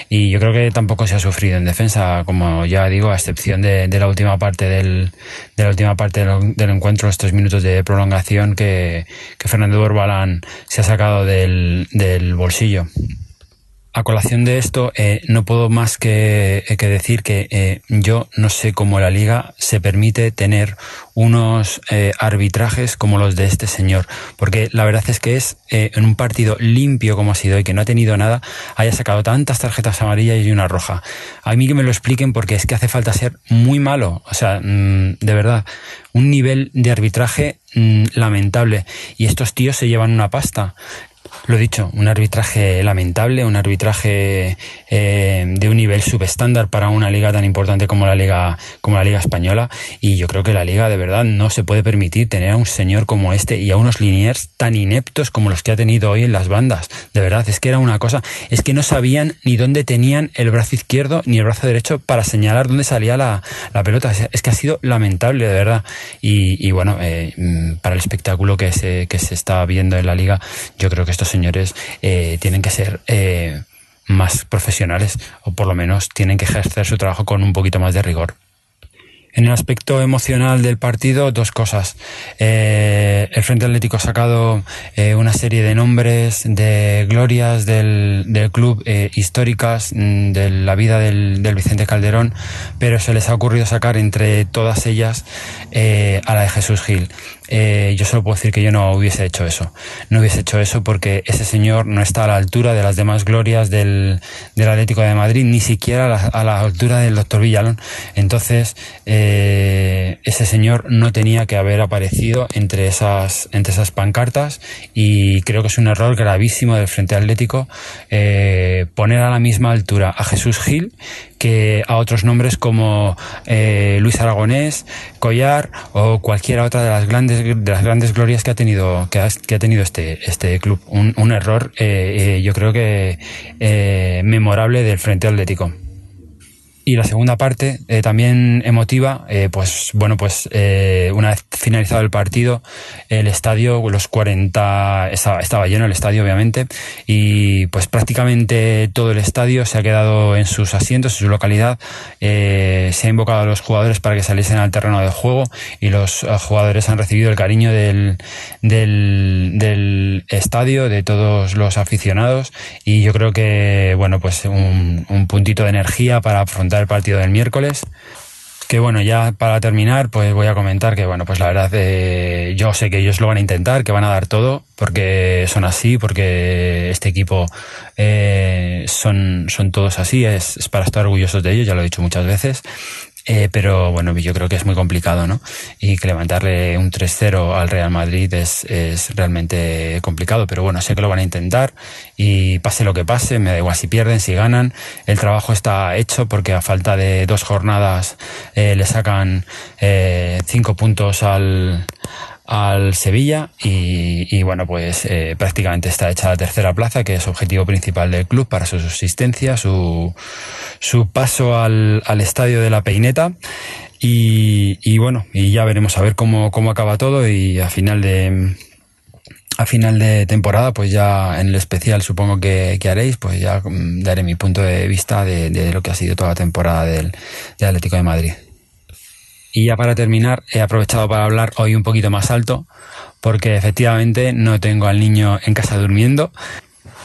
[0.09, 3.63] Y yo creo que tampoco se ha sufrido en defensa, como ya digo, a excepción
[3.63, 5.11] de, la última parte del,
[5.57, 9.07] de la última parte del, encuentro, estos minutos de prolongación que,
[9.39, 12.85] que Fernando Borbalán se ha sacado del, del bolsillo
[13.93, 18.49] a colación de esto, eh, no puedo más que, eh, decir que eh, yo no
[18.49, 20.77] sé cómo la liga se permite tener
[21.13, 21.81] unos
[22.19, 26.55] arbitrajes como los de este señor, porque la verdad es que es en un partido
[26.57, 28.41] limpio como ha sido y que no ha tenido nada,
[28.77, 31.03] haya sacado tantas tarjetas amarillas y una roja.
[31.43, 34.33] A mí que me lo expliquen porque es que hace falta ser muy malo, o
[34.33, 35.65] sea, mm, de verdad,
[36.13, 38.85] un nivel de arbitraje mm, lamentable
[39.17, 40.75] y estos tíos se llevan una pasta.
[41.47, 44.57] Lo dicho, un arbitraje lamentable, un arbitraje
[44.89, 49.03] eh, de un nivel subestándar para una liga tan importante como la liga como la
[49.03, 52.51] liga española y yo creo que la liga de verdad no se puede permitir tener
[52.51, 55.75] a un señor como este y a unos liniers tan ineptos como los que ha
[55.75, 56.89] tenido hoy en las bandas.
[57.13, 60.51] De verdad, es que era una cosa, es que no sabían ni dónde tenían el
[60.51, 63.41] brazo izquierdo ni el brazo derecho para señalar dónde salía la,
[63.83, 64.11] pelota.
[64.31, 65.83] Es que ha sido lamentable, de verdad.
[66.21, 70.15] Y, bueno, eh, mm, para el espectáculo que se, que se está viendo en la
[70.15, 70.39] liga,
[70.77, 73.61] yo creo que estos señores eh, tienen que ser eh,
[74.07, 77.93] más profesionales o por lo menos tienen que ejercer su trabajo con un poquito más
[77.93, 78.33] de rigor.
[79.33, 81.95] En el aspecto emocional del partido, dos cosas.
[82.39, 84.63] Eh, el Frente Atlético ha sacado
[85.15, 91.55] una serie de nombres, de glorias del, club históricas mm, de la vida del, del,
[91.55, 92.33] Vicente Calderón,
[92.79, 95.23] pero se les ha ocurrido sacar entre todas ellas
[95.71, 97.09] a la de Jesús Gil
[97.53, 99.73] eh, yo solo puedo decir que yo no hubiese hecho eso.
[100.09, 103.25] No hubiese hecho eso porque ese señor no está a la altura de las demás
[103.25, 104.21] glorias del,
[104.55, 107.77] del Atlético de Madrid, ni siquiera a la, altura del doctor Villalón.
[108.15, 114.61] Entonces, eh, ese señor no tenía que haber aparecido entre esas, entre esas pancartas
[114.93, 117.67] y creo que es un error gravísimo del Frente Atlético
[118.09, 120.93] eh, poner a la misma altura a Jesús Gil
[121.37, 124.85] que a otros nombres como Luis Aragonés,
[125.21, 129.19] Collar o cualquiera otra de las grandes de las grandes glorias que ha tenido que
[129.19, 130.81] ha, que ha tenido este este club.
[130.87, 133.17] Un, un error eh, eh, yo creo que
[134.25, 135.71] memorable del Frente Atlético
[136.91, 142.01] y la segunda parte, eh, también emotiva, eh, pues bueno, pues eh, una vez finalizado
[142.01, 142.61] el partido,
[143.07, 146.67] el estadio, los 40, estaba, lleno el estadio obviamente,
[147.07, 151.79] y pues prácticamente todo el estadio se ha quedado en sus asientos, en su localidad,
[152.19, 155.45] se ha invocado a los jugadores para que saliesen al terreno de juego
[155.79, 158.17] y los jugadores han recibido el cariño del,
[158.61, 162.51] del, del estadio, de todos los aficionados,
[162.83, 167.19] y yo creo que, bueno, pues un, un puntito de energía para afrontar el partido
[167.19, 167.85] del miércoles.
[168.67, 172.53] Que bueno, ya para terminar, pues voy a comentar que bueno, pues la verdad eh,
[172.55, 175.65] yo sé que ellos lo van a intentar, que van a dar todo, porque son
[175.65, 177.47] así, porque este equipo
[177.97, 181.83] eh, son, son todos así, es, es, para estar orgullosos de ellos, ya lo he
[181.83, 182.61] dicho muchas veces.
[183.25, 185.39] Eh, pero bueno, yo creo que es muy complicado, ¿no?
[185.79, 190.95] Y que levantarle un 3-0 al Real Madrid es, es, realmente complicado, pero bueno, sé
[190.95, 191.73] que lo van a intentar
[192.17, 194.73] y pase lo que pase, me da igual si pierden, si ganan,
[195.05, 198.17] el trabajo está hecho porque a falta de dos jornadas
[198.55, 199.45] eh, le sacan
[199.79, 201.85] eh, cinco puntos al,
[202.51, 207.65] al Sevilla y, bueno, pues eh, prácticamente está hecha la tercera plaza, que es objetivo
[207.65, 210.13] principal del club para su subsistencia, su,
[210.79, 213.31] su paso al, al estadio de la Peineta.
[214.01, 218.01] Y, y, bueno, y ya veremos a ver cómo, cómo acaba todo y a final
[218.01, 218.57] de
[219.57, 224.23] a final de temporada, pues ya en el especial supongo que, haréis, pues ya daré
[224.23, 227.13] mi punto de vista de, de, lo que ha sido toda la temporada del,
[227.59, 228.33] del Atlético de Madrid.
[229.53, 232.65] Y ya para terminar, he aprovechado para hablar hoy un poquito más alto,
[233.19, 236.31] porque efectivamente no tengo al niño en casa durmiendo,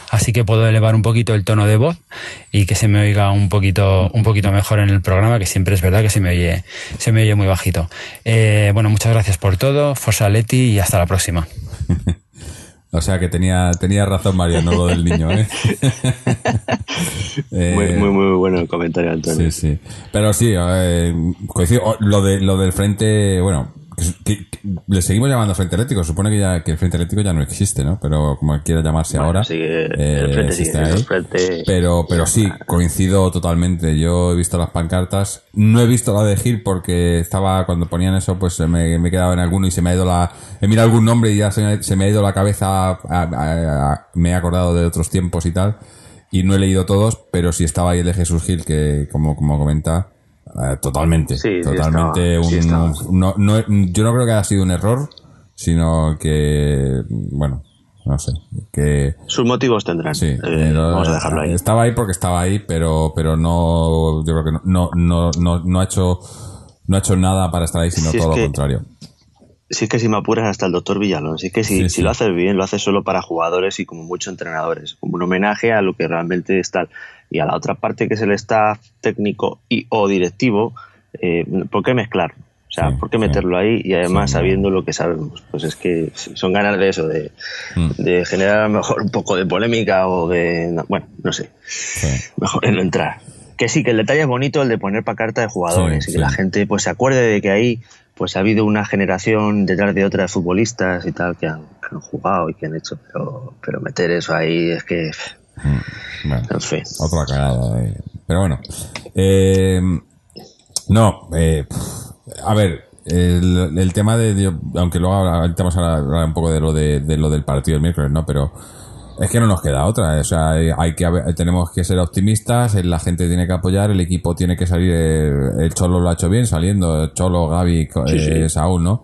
[0.09, 1.97] así que puedo elevar un poquito el tono de voz
[2.51, 5.75] y que se me oiga un poquito, un poquito mejor en el programa, que siempre
[5.75, 6.63] es verdad que se me oye,
[6.97, 7.89] se me oye muy bajito.
[8.25, 11.47] Eh, bueno, muchas gracias por todo, Forza Leti y hasta la próxima.
[12.91, 15.47] O sea que tenía, tenía razón Mariano lo del niño, ¿eh?
[17.51, 19.51] muy, muy, muy bueno el comentario, Antonio.
[19.51, 19.79] Sí, sí.
[20.11, 21.13] Pero sí, eh,
[21.47, 21.97] coincido.
[21.99, 23.73] Lo, de, lo del frente, bueno,
[24.23, 26.03] que- que- le seguimos llamando Frente Eléctrico.
[26.03, 27.99] Supone que ya que el Frente Eléctrico ya no existe, ¿no?
[27.99, 29.43] Pero como quiera llamarse Bueno, ahora.
[29.43, 31.03] sigue- eh, el frente existe ahí.
[31.03, 31.63] frente.
[31.65, 33.97] Pero, pero sí, coincido totalmente.
[33.99, 35.43] Yo he visto las pancartas.
[35.53, 39.11] No he visto la de Gil porque estaba, cuando ponían eso, pues me, me he
[39.11, 40.31] quedado en alguno y se me ha ido la.
[40.61, 42.89] He mirado algún nombre y ya se me, se me ha ido la cabeza.
[42.89, 45.77] a- a- a- me he acordado de otros tiempos y tal.
[46.31, 49.35] Y no he leído todos, pero sí estaba ahí el de Jesús Gil, que como,
[49.35, 50.09] como comenta,
[50.81, 51.35] totalmente.
[51.37, 52.95] Sí, sí totalmente estaba, un.
[52.95, 55.09] sí no, no- yo no creo que haya sido un error,
[55.55, 57.01] sino que.
[57.09, 57.63] Bueno,
[58.05, 58.31] no sé.
[58.71, 59.15] Que.
[59.27, 60.15] Sus motivos tendrán.
[60.15, 61.53] Sí, Eh, pero, vamos a dejarlo ahí.
[61.53, 65.63] Estaba ahí porque estaba ahí, pero, pero no, yo creo que no, no, no, no,
[65.63, 66.19] no ha hecho,
[66.87, 68.81] no ha hecho nada para estar ahí, sino Si todo lo contrario.
[69.69, 72.01] Si es que si me apuras hasta el doctor Villalón, si es que si, si
[72.01, 75.73] lo haces bien, lo haces solo para jugadores y como muchos entrenadores, como un homenaje
[75.73, 76.87] a lo que realmente es tal.
[77.29, 80.73] Y a la otra parte que es el staff técnico y o directivo,
[81.21, 82.33] eh, ¿por qué mezclar?
[82.69, 83.21] O sea, Sí, ¿por qué sí.
[83.21, 85.41] meterlo ahí y además Sí, sabiendo lo que sabemos?
[85.51, 87.31] Pues es que son ganas de eso, de,
[87.75, 87.89] Mm.
[87.97, 90.67] de generar a lo mejor un poco de polémica o de...
[90.71, 92.07] no, bueno, no sé, Sí.
[92.39, 93.19] mejor en no entrar.
[93.57, 96.11] Que sí, que el detalle es bonito el de poner para carta de jugadores Sí,
[96.11, 96.21] y que sí.
[96.21, 97.81] la gente pues se acuerde de que ahí
[98.15, 101.87] pues ha habido una generación detrás de otra de futbolistas y tal que han, que
[101.95, 105.09] han jugado y que han hecho, pero, pero meter eso ahí es que.
[106.23, 106.83] Bueno, en fin.
[106.99, 107.81] otra cagada.
[107.81, 107.97] eh.
[108.25, 108.59] Pero bueno.
[109.15, 109.81] Eh,
[110.89, 111.65] no, eh,
[112.45, 116.59] a ver, el, el tema de, aunque luego ahorita vamos a hablar un poco de
[116.59, 118.25] lo de, de lo del partido del miércoles, ¿no?
[118.25, 118.51] Pero
[119.19, 120.19] es que no nos queda otra.
[120.19, 123.99] O sea, hay que tenemos que ser optimistas, eh, la gente tiene que apoyar, el
[124.01, 124.91] equipo tiene que salir.
[124.93, 128.49] eh, El Cholo lo ha hecho bien saliendo, el Cholo, Gaby, Sí, eh, sí.
[128.49, 129.03] Saúl, ¿no?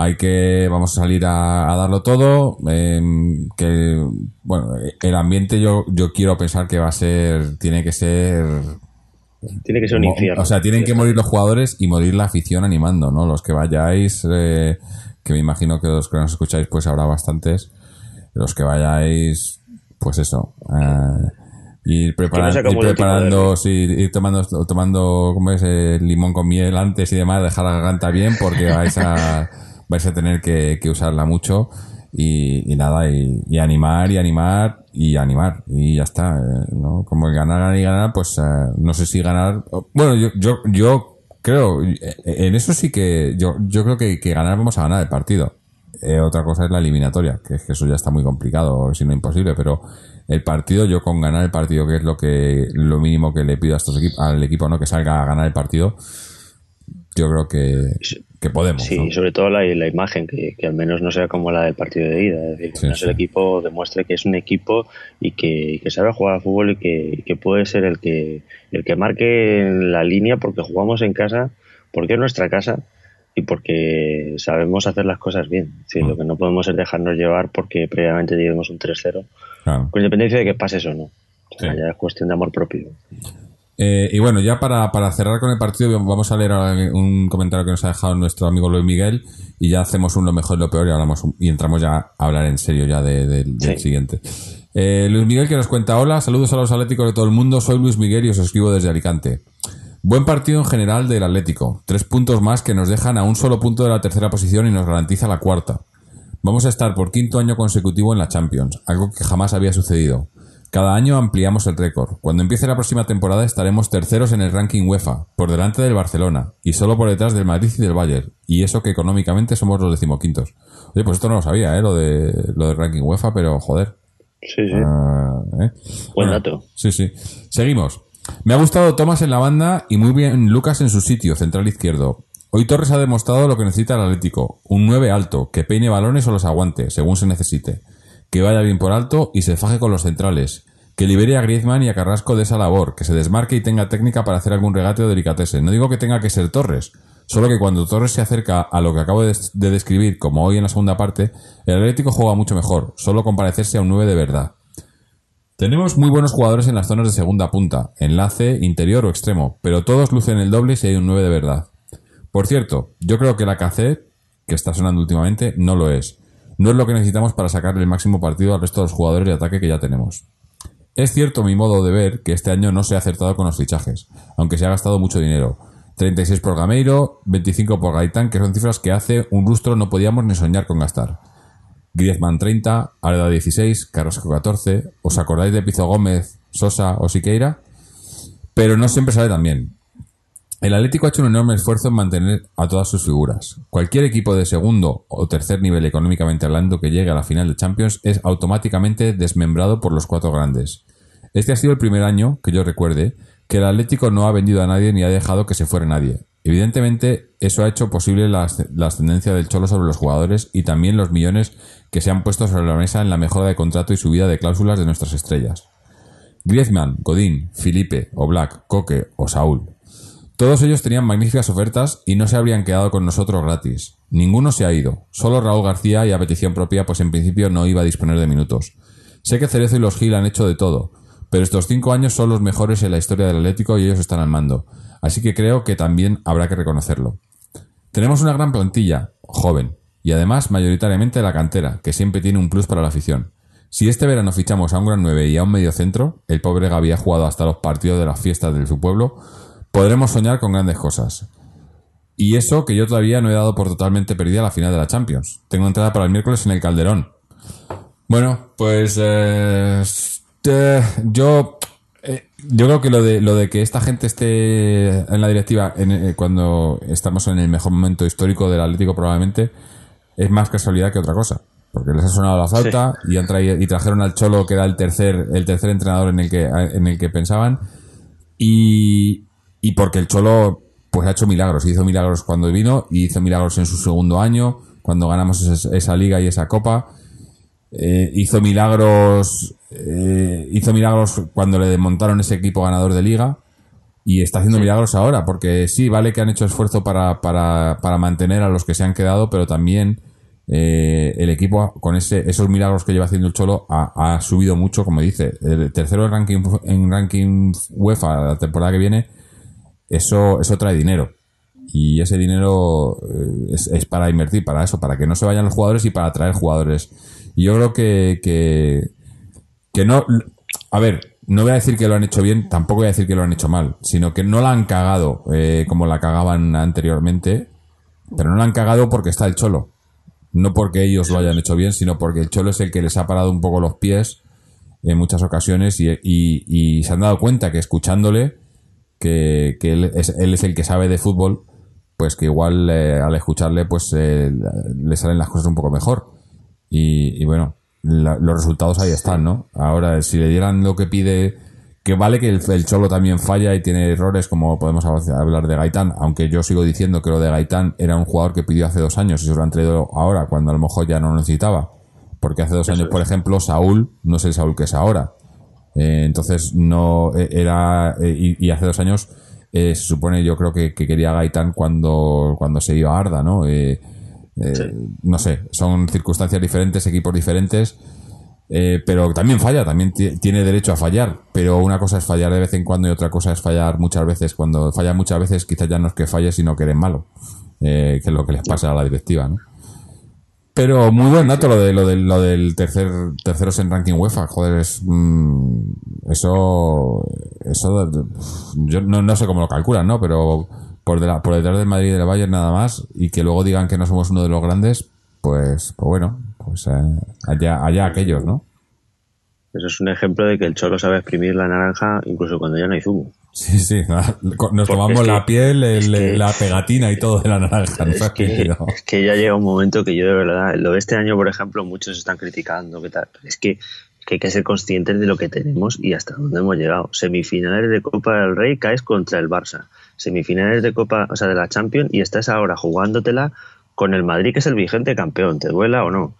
[0.00, 2.56] Hay que, vamos a salir a, a darlo todo.
[2.70, 3.00] eh,
[3.56, 4.06] que,
[4.44, 4.68] bueno,
[5.02, 8.44] el ambiente yo, yo quiero pensar que va a ser, tiene que ser
[9.64, 10.42] Tiene que ser un infierno.
[10.42, 13.26] O sea, tienen que morir los jugadores y morir la afición animando, ¿no?
[13.26, 14.78] Los que vayáis, eh,
[15.24, 17.72] que me imagino que los que nos escucháis, pues habrá bastantes.
[18.34, 19.62] Los que vayáis,
[19.98, 20.54] pues eso.
[20.80, 21.28] eh,
[21.86, 25.62] ir, prepara- se ir preparando, sí, ir tomando, tomando, ¿cómo es?
[25.62, 29.48] El limón con miel antes y demás, dejar la garganta bien porque vais a,
[29.88, 31.70] vais a tener que, que usarla mucho.
[32.10, 35.62] Y, y nada, y, animar y animar y animar.
[35.66, 37.04] Y ya está, eh, ¿no?
[37.04, 39.64] Como ganar y ganar, pues eh, no sé si ganar.
[39.92, 44.34] Bueno, yo, yo, yo creo, eh, en eso sí que yo, yo creo que, que
[44.34, 45.54] ganar vamos a ganar el partido.
[46.02, 49.04] Eh, otra cosa es la eliminatoria, que es que eso ya está muy complicado, si
[49.04, 49.82] no imposible, pero
[50.28, 53.56] el partido, yo con ganar el partido, que es lo que lo mínimo que le
[53.56, 54.78] pido a estos equipos, al equipo, ¿no?
[54.78, 55.96] Que salga a ganar el partido,
[57.18, 57.84] yo creo que,
[58.40, 58.82] que podemos.
[58.84, 59.06] Sí, ¿no?
[59.06, 61.74] y sobre todo la, la imagen, que, que al menos no sea como la del
[61.74, 62.44] partido de ida.
[62.52, 63.04] Es decir, que Sí, sí.
[63.04, 64.86] el equipo demuestre que es un equipo
[65.20, 67.98] y que, y que sabe jugar al fútbol y que, y que puede ser el
[67.98, 68.42] que,
[68.72, 71.50] el que marque la línea porque jugamos en casa,
[71.92, 72.80] porque es nuestra casa
[73.34, 75.72] y porque sabemos hacer las cosas bien.
[75.84, 76.08] Decir, Mm.
[76.08, 79.24] Lo que no podemos es dejarnos llevar porque previamente llevemos un 3-0,
[79.64, 79.88] Claro.
[79.90, 81.10] con independencia de que pases o no.
[81.50, 81.78] O sea, Sí.
[81.78, 82.88] ya es cuestión de amor propio.
[83.80, 86.50] Eh, y bueno, ya para, para cerrar con el partido, vamos a leer
[86.92, 89.24] un comentario que nos ha dejado nuestro amigo Luis Miguel
[89.60, 91.96] y ya hacemos un lo mejor y lo peor y, hablamos un- y entramos ya
[91.96, 94.20] a hablar en serio ya de- de- del siguiente.
[94.74, 97.60] Eh, Luis Miguel que nos cuenta, hola, saludos a los atléticos de todo el mundo,
[97.60, 99.42] soy Luis Miguel y os escribo desde Alicante.
[100.02, 103.60] Buen partido en general del Atlético, tres puntos más que nos dejan a un solo
[103.60, 105.80] punto de la tercera posición y nos garantiza la cuarta.
[106.42, 110.28] Vamos a estar por quinto año consecutivo en la Champions, algo que jamás había sucedido.
[110.70, 112.18] Cada año ampliamos el récord.
[112.20, 116.52] Cuando empiece la próxima temporada estaremos terceros en el ranking UEFA, por delante del Barcelona,
[116.62, 118.32] y solo por detrás del Madrid y del Bayern.
[118.46, 120.54] Y eso que económicamente somos los decimoquintos.
[120.94, 121.82] Oye, pues esto no lo sabía, ¿eh?
[121.82, 123.96] Lo, de, lo del ranking UEFA, pero joder.
[124.42, 124.74] Sí, sí.
[124.74, 125.70] Ah, ¿eh?
[126.14, 126.64] Buen Bueno, dato.
[126.74, 127.12] Sí, sí.
[127.50, 128.02] Seguimos.
[128.44, 131.66] Me ha gustado Tomás en la banda y muy bien Lucas en su sitio, central
[131.66, 132.26] izquierdo.
[132.50, 134.60] Hoy Torres ha demostrado lo que necesita el Atlético.
[134.64, 137.80] Un 9 alto, que peine balones o los aguante, según se necesite.
[138.30, 140.66] Que vaya bien por alto y se faje con los centrales.
[140.96, 142.94] Que libere a Griezmann y a Carrasco de esa labor.
[142.94, 145.62] Que se desmarque y tenga técnica para hacer algún regate o delicatese.
[145.62, 146.92] No digo que tenga que ser Torres.
[147.26, 150.56] Solo que cuando Torres se acerca a lo que acabo de, de describir, como hoy
[150.56, 151.30] en la segunda parte,
[151.66, 152.94] el Atlético juega mucho mejor.
[152.96, 154.54] Solo con parecerse a un 9 de verdad.
[155.58, 159.84] Tenemos muy buenos jugadores en las zonas de segunda punta, enlace, interior o extremo, pero
[159.84, 161.66] todos lucen el doble si hay un 9 de verdad.
[162.30, 164.06] Por cierto, yo creo que la KC,
[164.46, 166.17] que está sonando últimamente, no lo es.
[166.58, 169.26] No es lo que necesitamos para sacarle el máximo partido al resto de los jugadores
[169.26, 170.24] de ataque que ya tenemos.
[170.96, 173.56] Es cierto mi modo de ver que este año no se ha acertado con los
[173.56, 175.58] fichajes, aunque se ha gastado mucho dinero.
[175.96, 180.24] 36 por Gameiro, 25 por Gaitán, que son cifras que hace un lustro no podíamos
[180.24, 181.20] ni soñar con gastar.
[181.94, 184.90] Griezmann 30, Arda 16, Carrasco 14.
[185.02, 187.60] ¿Os acordáis de Pizo Gómez, Sosa o Siqueira?
[188.54, 189.77] Pero no siempre sale tan bien.
[190.60, 193.60] El Atlético ha hecho un enorme esfuerzo en mantener a todas sus figuras.
[193.70, 197.54] Cualquier equipo de segundo o tercer nivel económicamente hablando que llegue a la final de
[197.54, 200.84] Champions es automáticamente desmembrado por los cuatro grandes.
[201.32, 203.14] Este ha sido el primer año, que yo recuerde,
[203.46, 206.26] que el Atlético no ha vendido a nadie ni ha dejado que se fuera nadie.
[206.42, 210.96] Evidentemente, eso ha hecho posible la, la ascendencia del Cholo sobre los jugadores y también
[210.96, 211.52] los millones
[211.92, 214.38] que se han puesto sobre la mesa en la mejora de contrato y subida de
[214.40, 215.68] cláusulas de nuestras estrellas.
[216.44, 219.77] Griezmann, Godín, Felipe, Oblak, Coque o Saúl.
[220.38, 223.98] Todos ellos tenían magníficas ofertas y no se habrían quedado con nosotros gratis.
[224.08, 227.66] Ninguno se ha ido, solo Raúl García y a petición propia, pues en principio no
[227.66, 228.74] iba a disponer de minutos.
[229.24, 230.92] Sé que Cerezo y los Gil han hecho de todo,
[231.28, 234.20] pero estos cinco años son los mejores en la historia del Atlético y ellos están
[234.20, 234.64] al mando,
[235.02, 237.18] así que creo que también habrá que reconocerlo.
[237.90, 242.68] Tenemos una gran plantilla, joven, y además mayoritariamente la cantera, que siempre tiene un plus
[242.68, 243.32] para la afición.
[243.70, 246.68] Si este verano fichamos a un gran 9 y a un medio centro, el pobre
[246.68, 249.16] Gaby ha jugado hasta los partidos de las fiestas de su pueblo,
[249.70, 251.28] podremos soñar con grandes cosas.
[252.16, 254.88] Y eso que yo todavía no he dado por totalmente perdida la final de la
[254.88, 255.40] Champions.
[255.48, 257.12] Tengo entrada para el miércoles en el Calderón.
[258.08, 259.82] Bueno, pues eh,
[261.04, 261.58] yo
[262.02, 265.74] eh, yo creo que lo de lo de que esta gente esté en la directiva
[265.76, 269.50] eh, cuando estamos en el mejor momento histórico del Atlético probablemente
[270.16, 273.60] es más casualidad que otra cosa porque les ha sonado la falta y han traído,
[273.60, 276.86] y trajeron al Cholo que era el tercer el tercer entrenador en el que en
[276.86, 277.58] el que pensaban
[278.38, 279.27] y,
[279.60, 281.66] y porque el Cholo pues ha hecho milagros.
[281.66, 286.20] Hizo milagros cuando vino y hizo milagros en su segundo año, cuando ganamos esa, liga
[286.20, 286.88] y esa copa.
[287.70, 293.38] Eh, hizo milagros eh, hizo milagros cuando le desmontaron ese equipo ganador de liga
[294.02, 297.98] y está haciendo milagros ahora porque sí vale que han hecho esfuerzo para, para, para
[297.98, 300.00] mantener a los que se han quedado pero también
[300.46, 304.56] eh, el equipo con ese, esos milagros que lleva haciendo el Cholo ha, ha subido
[304.56, 309.06] mucho como dice el tercero en ranking en ranking UEFA la temporada que viene
[309.88, 311.12] eso, eso trae dinero.
[311.70, 315.54] Y ese dinero eh, es, para invertir, para eso, para que no se vayan los
[315.54, 316.90] jugadores y para atraer jugadores.
[317.34, 318.20] Y yo creo que,
[319.72, 320.04] que, no.
[320.70, 323.06] A ver, no voy a decir que lo han hecho bien, tampoco voy a decir
[323.06, 326.56] que lo han hecho mal, sino que no la han cagado eh, como la cagaban
[326.56, 327.48] anteriormente,
[328.16, 329.70] pero no la han cagado porque está el cholo.
[330.32, 332.96] No porque ellos lo hayan hecho bien, sino porque el cholo es el que les
[332.96, 334.22] ha parado un poco los pies
[334.82, 338.36] en muchas ocasiones y se han dado cuenta que escuchándole
[338.98, 341.44] que, él, es, él, es, el que sabe de fútbol,
[341.96, 344.30] pues que igual eh, al escucharle pues eh,
[344.76, 346.12] le salen las cosas un poco mejor.
[346.70, 349.46] Y, bueno, los resultados ahí están, ¿no?
[349.54, 351.38] Ahora, si le dieran lo que pide,
[351.82, 355.94] que vale que el, Cholo también falla y tiene errores, como podemos hablar de Gaitán,
[355.96, 358.98] aunque yo sigo diciendo que lo de Gaitán era un jugador que pidió hace dos
[358.98, 361.72] años y se lo han traído ahora, cuando a lo mejor ya no lo necesitaba.
[362.20, 365.14] Porque hace dos años, por ejemplo, Saúl no es el Saúl que es ahora.
[365.78, 369.08] Eh, entonces no eh, era eh, y, hace dos años
[369.52, 373.44] se supone yo creo que, quería Gaitán cuando cuando se iba a Arda, ¿no?
[375.02, 377.76] No sé, son circunstancias diferentes, equipos diferentes.
[378.48, 381.22] pero también falla, también tiene derecho a fallar.
[381.32, 384.06] Pero una cosa es fallar de vez en cuando y otra cosa es fallar muchas
[384.06, 384.34] veces.
[384.34, 387.06] Cuando falla muchas veces, quizás ya no es que falle, sino que eres malo.
[387.58, 389.38] que es lo que les pasa a la directiva, ¿no?
[390.58, 392.88] Pero muy buen dato lo de lo, de, lo del tercer
[393.22, 397.04] terceros en ranking UEFA, joder, es mm, eso
[397.44, 397.88] eso
[398.66, 400.00] yo no, no, sé cómo lo calculan, ¿no?
[400.00, 400.48] Pero
[400.82, 403.68] por, de por detrás del Madrid y del Bayern nada más y que luego digan
[403.68, 404.90] que no somos uno de los grandes,
[405.20, 406.72] pues pues bueno, pues eh,
[407.28, 408.42] allá allá aquellos, ¿no?
[409.54, 412.66] Eso es un ejemplo de que el cholo sabe exprimir la naranja incluso cuando ya
[412.66, 413.12] no hay zumo.
[413.38, 413.82] Sí, sí,
[414.52, 415.60] nos tomamos la piel,
[416.18, 417.84] la pegatina y todo de la naranja.
[417.84, 418.24] Es que,
[418.66, 421.28] es que, ya llega un momento que yo de verdad, lo de este año, por
[421.28, 423.08] ejemplo, muchos están criticando, ¿qué tal?
[423.22, 423.60] Es que,
[424.10, 426.88] hay que ser conscientes de lo que tenemos y hasta dónde hemos llegado.
[426.92, 429.66] Semifinales de Copa del Rey caes contra el Barça.
[429.96, 433.32] Semifinales de Copa, o sea, de la Champions y estás ahora jugándotela
[433.76, 436.14] con el Madrid, que es el vigente campeón, te duela o no.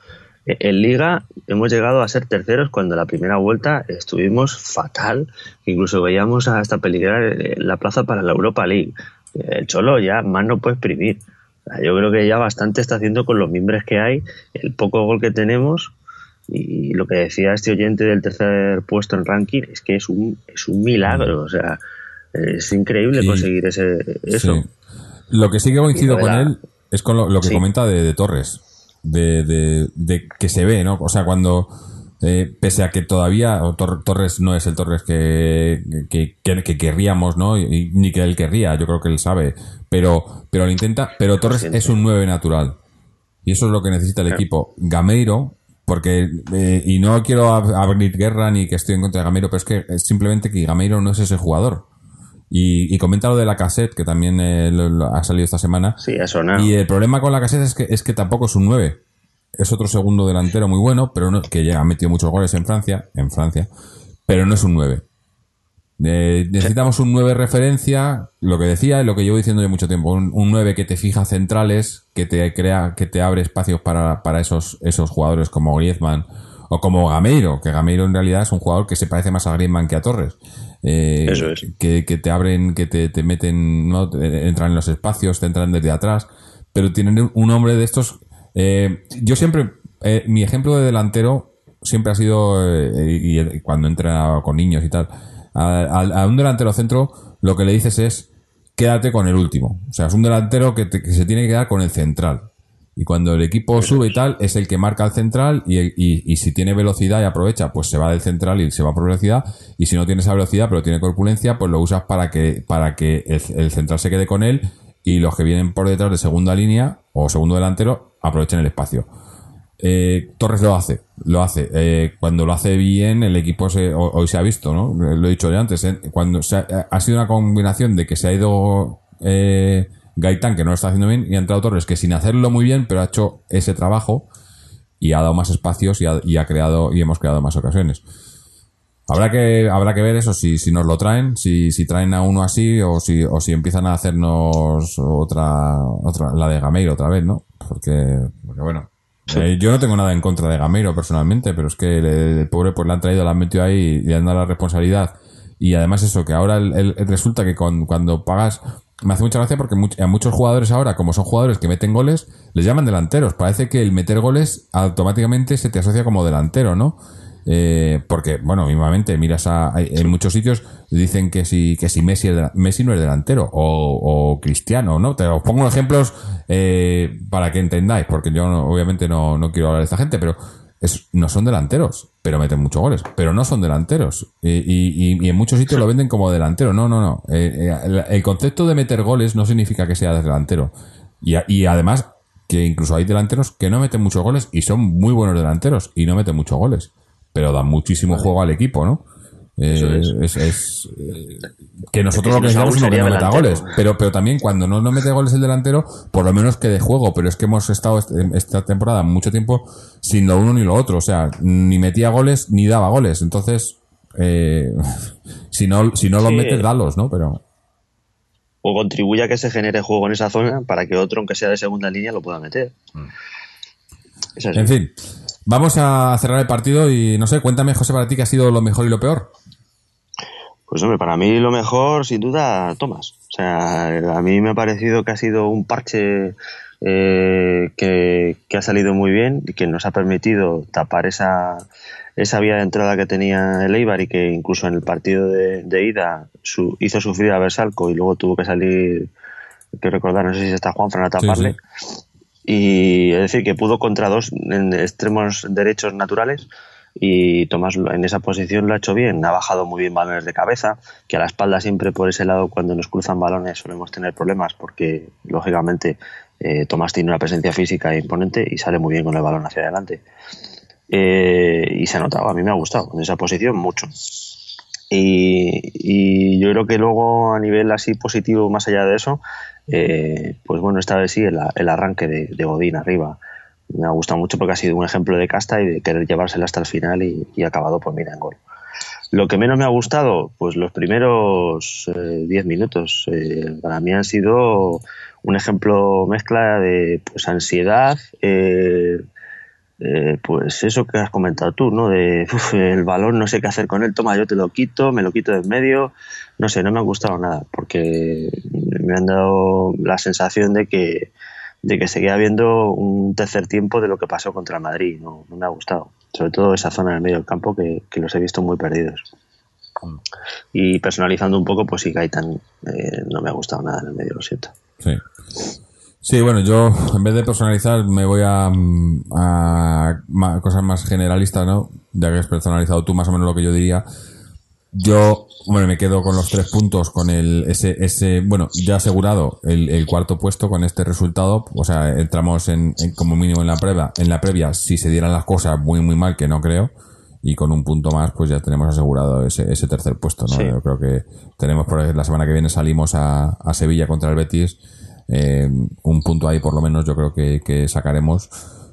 [0.48, 5.28] En Liga hemos llegado a ser terceros cuando la primera vuelta estuvimos fatal,
[5.66, 8.94] incluso veíamos hasta peligrar la plaza para la Europa League.
[9.34, 11.18] El Cholo ya más no puede exprimir.
[11.84, 14.22] Yo creo que ya bastante está haciendo con los mimbres que hay,
[14.54, 15.92] el poco gol que tenemos.
[16.48, 20.38] Y lo que decía este oyente del tercer puesto en ranking es que es un,
[20.46, 21.78] es un milagro, o sea,
[22.32, 24.64] es increíble conseguir ese, eso.
[25.28, 26.56] Lo que sí que coincido con él
[26.90, 28.62] es con lo, que comenta de Torres
[29.10, 30.98] de, de, que se ve, ¿no?
[31.00, 31.68] O sea, cuando,
[32.22, 33.60] eh, pese a que todavía
[34.04, 37.56] Torres no es el Torres que, que, que, querríamos, ¿no?
[37.56, 39.54] ni que él querría, yo creo que él sabe,
[39.88, 42.76] pero, pero lo intenta, pero Torres es un 9 natural.
[43.44, 44.74] Y eso es lo que necesita el equipo.
[44.76, 45.54] Gameiro,
[45.86, 49.56] porque, eh, y no quiero abrir guerra ni que estoy en contra de Gameiro, pero
[49.56, 51.86] es que es simplemente que Gameiro no es ese jugador.
[52.50, 55.58] Y, y comenta lo de la cassette, que también eh, lo- lo ha salido esta
[55.58, 55.94] semana.
[55.98, 56.62] Sí, eso nada.
[56.62, 59.02] Y el problema con la cassette es que, es que tampoco es un 9.
[59.52, 62.64] Es otro segundo delantero muy bueno, pero no, que ya ha metido muchos goles en
[62.64, 63.68] Francia, en Francia,
[64.26, 65.02] pero no es un 9.
[66.04, 69.88] Eh, necesitamos un 9 referencia, lo que decía y lo que llevo diciendo ya mucho
[69.88, 73.80] tiempo, un, un 9 que te fija centrales, que te crea, que te abre espacios
[73.80, 76.24] para, para esos, esos jugadores como Griezmann
[76.70, 79.54] o como Gameiro, que Gameiro en realidad es un jugador que se parece más a
[79.54, 80.36] Griezmann que a Torres.
[80.82, 81.66] Eh, Eso es.
[81.78, 84.08] que, que te abren, que te, te meten, ¿no?
[84.10, 86.28] Te- entran en los espacios, te entran desde atrás,
[86.72, 88.20] pero tienen un- hombre de estos.
[88.54, 89.70] eh, yo siempre,
[90.02, 94.84] eh, mi ejemplo de delantero siempre ha sido, eh, y, y cuando entra con niños
[94.84, 95.08] y tal,
[95.54, 97.10] a, a- a un delantero centro
[97.40, 98.32] lo que le dices es
[98.76, 99.80] quédate con el último.
[99.88, 102.50] O sea, es un delantero que, te- que se tiene que quedar con el central.
[103.00, 105.94] Y cuando el equipo sube y tal, es el que marca al central y, el-
[105.96, 108.92] y, y si tiene velocidad y aprovecha, pues se va del central y se va
[108.92, 109.44] por velocidad.
[109.78, 112.96] Y si no tiene esa velocidad, pero tiene corpulencia, pues lo usas para que, para
[112.96, 114.62] que el, el central se quede con él
[115.04, 119.06] y los que vienen por detrás de segunda línea o segundo delantero aprovechen el espacio.
[119.80, 121.68] Eh, Torres lo hace, lo hace.
[121.72, 124.92] Eh, cuando lo hace bien, el equipo se, ho- hoy se ha visto, ¿no?
[124.92, 125.84] Lo he dicho ya antes.
[125.84, 126.00] ¿eh?
[126.10, 129.88] Cuando se ha, ha sido una combinación de que se ha ido eh,
[130.20, 132.64] Gaitán, que no lo está haciendo bien, y ha entrado Torres, que sin hacerlo muy
[132.64, 134.28] bien, pero ha hecho ese trabajo
[134.98, 138.02] y ha dado más espacios y ha, y ha creado y hemos creado más ocasiones.
[139.10, 142.20] Habrá que, habrá que ver eso, si, si nos lo traen, si, si traen a
[142.20, 147.08] uno así o si, o si empiezan a hacernos otra, otra, la de Gameiro otra
[147.08, 147.44] vez, ¿no?
[147.56, 148.90] Porque, porque bueno,
[149.36, 152.48] eh, yo no tengo nada en contra de Gameiro personalmente, pero es que el, el
[152.50, 155.14] pobre pues le han traído, le han metido ahí y le han dado la responsabilidad.
[155.58, 158.60] Y además eso, que ahora el- el- resulta que con- cuando pagas,
[159.02, 162.28] me hace mucha gracia porque a muchos jugadores ahora, como son jugadores que meten goles,
[162.54, 163.34] les llaman delanteros.
[163.34, 166.96] Parece que el meter goles automáticamente se te asocia como delantero, ¿no?
[167.50, 172.28] Eh, porque, bueno, mismamente, miras a, en muchos sitios dicen que si, que si Messi,
[172.54, 175.16] Messi no es delantero, o, o Cristiano, ¿no?
[175.16, 176.12] Te os pongo ejemplos
[176.48, 180.18] eh, para que entendáis, porque yo no- obviamente no, no quiero hablar de esta gente,
[180.18, 180.36] pero
[180.80, 184.32] es, no son delanteros, pero meten muchos goles, pero no son delanteros.
[184.42, 186.72] Y, y- y- en muchos sitios lo venden como delantero.
[186.72, 187.22] No, no, no.
[187.28, 190.72] Eh, eh, el, el concepto de meter goles no significa que sea delantero.
[191.20, 192.10] Y además,
[192.48, 196.06] que incluso hay delanteros que no meten muchos goles y son muy buenos delanteros y
[196.06, 196.92] no meten muchos goles,
[197.32, 199.04] pero dan muchísimo juego al equipo, ¿no?
[199.60, 200.14] Eh, es.
[200.20, 201.38] es, es, eh,
[201.90, 204.68] que nosotros lo que necesitamos es uno que no meta goles, pero, pero también cuando
[204.68, 207.46] no, no mete goles el delantero, por lo menos que de juego, pero es que
[207.46, 209.68] hemos estado est- esta temporada mucho tiempo
[210.00, 213.78] sin lo uno ni lo otro, o sea, ni metía goles ni daba goles, entonces,
[214.18, 214.70] eh,
[215.50, 217.10] si no, si no los metes, dalos, ¿no?
[217.10, 217.42] Pero,
[218.62, 221.48] O contribuye a que se genere juego en esa zona para que otro, aunque sea
[221.48, 222.72] de segunda línea, lo pueda meter.
[224.36, 224.48] Así.
[224.56, 224.92] en fin,
[225.46, 228.50] vamos a cerrar el partido y no sé, cuéntame, José, para ti qué ha sido
[228.52, 229.32] lo mejor y lo peor.
[230.68, 233.14] Pues hombre, para mí lo mejor, sin duda, Tomás.
[233.28, 236.34] O sea, a mí me ha parecido que ha sido un parche
[236.80, 241.56] eh, que, que ha salido muy bien y que nos ha permitido tapar esa,
[242.16, 245.62] esa vía de entrada que tenía el Eibar y que incluso en el partido de,
[245.62, 249.08] de ida su- hizo sufrir a Bersalco y luego tuvo que salir,
[249.80, 251.56] quiero recordar, no sé si está Juanfran a taparle.
[252.44, 256.48] Y es decir, que pudo contra dos en extremos derechos naturales
[257.00, 260.32] y Tomás en esa posición lo ha hecho bien, ha bajado muy bien balones de
[260.32, 264.14] cabeza, que a la espalda siempre por ese lado cuando nos cruzan balones solemos tener
[264.14, 265.96] problemas porque lógicamente
[266.40, 269.62] eh, Tomás tiene una presencia física imponente y sale muy bien con el balón hacia
[269.62, 270.00] adelante.
[270.90, 273.86] Eh, y se ha notado, a mí me ha gustado en esa posición mucho.
[274.90, 279.20] Y, y yo creo que luego a nivel así positivo, más allá de eso,
[279.66, 283.18] eh, pues bueno, esta vez sí, el, el arranque de, de Godín arriba
[283.68, 286.44] me ha gustado mucho porque ha sido un ejemplo de casta y de querer llevársela
[286.44, 288.36] hasta el final y, y acabado, pues mira, en gol.
[289.10, 294.04] Lo que menos me ha gustado, pues los primeros 10 minutos, eh, para mí han
[294.04, 294.80] sido
[295.22, 299.00] un ejemplo mezcla de pues ansiedad, eh,
[299.80, 301.88] eh, pues eso que has comentado tú, ¿no?
[301.88, 305.02] De el balón, no sé qué hacer con él, toma, yo te lo quito, me
[305.02, 305.92] lo quito de en medio,
[306.36, 311.12] no sé, no me ha gustado nada, porque me han dado la sensación de que,
[311.62, 315.46] de que seguía habiendo un tercer tiempo de lo que pasó contra Madrid, no, me
[315.46, 318.42] ha gustado, sobre todo esa zona del medio del campo que, que los he visto
[318.42, 319.02] muy perdidos.
[320.52, 323.94] Y personalizando un poco, pues sí, Gaitán eh, no me ha gustado nada en el
[323.94, 324.48] medio, lo siento.
[324.78, 324.92] Sí.
[326.00, 331.44] Sí, bueno, yo en vez de personalizar me voy a, mm, a cosas más generalistas,
[331.46, 331.70] ¿no?
[331.92, 333.84] Ya que has personalizado tú más o menos lo que yo diría.
[334.72, 339.40] Yo, bueno, me quedo con los tres puntos, con el ese, ese bueno, ya asegurado
[339.44, 341.44] el, el cuarto puesto con este resultado.
[341.54, 344.90] O sea, entramos en, en como mínimo en la prueba, en la previa, si se
[344.90, 346.70] dieran las cosas muy muy mal, que no creo.
[347.22, 350.36] y con un punto más pues ya tenemos asegurado ese, ese tercer puesto, ¿no?
[350.36, 350.44] Sí.
[350.44, 351.02] Yo creo que
[351.38, 354.58] tenemos por la semana que viene salimos a, a Sevilla contra el Betis,
[355.08, 355.48] eh,
[355.82, 358.28] un punto ahí por lo menos yo creo que, que sacaremos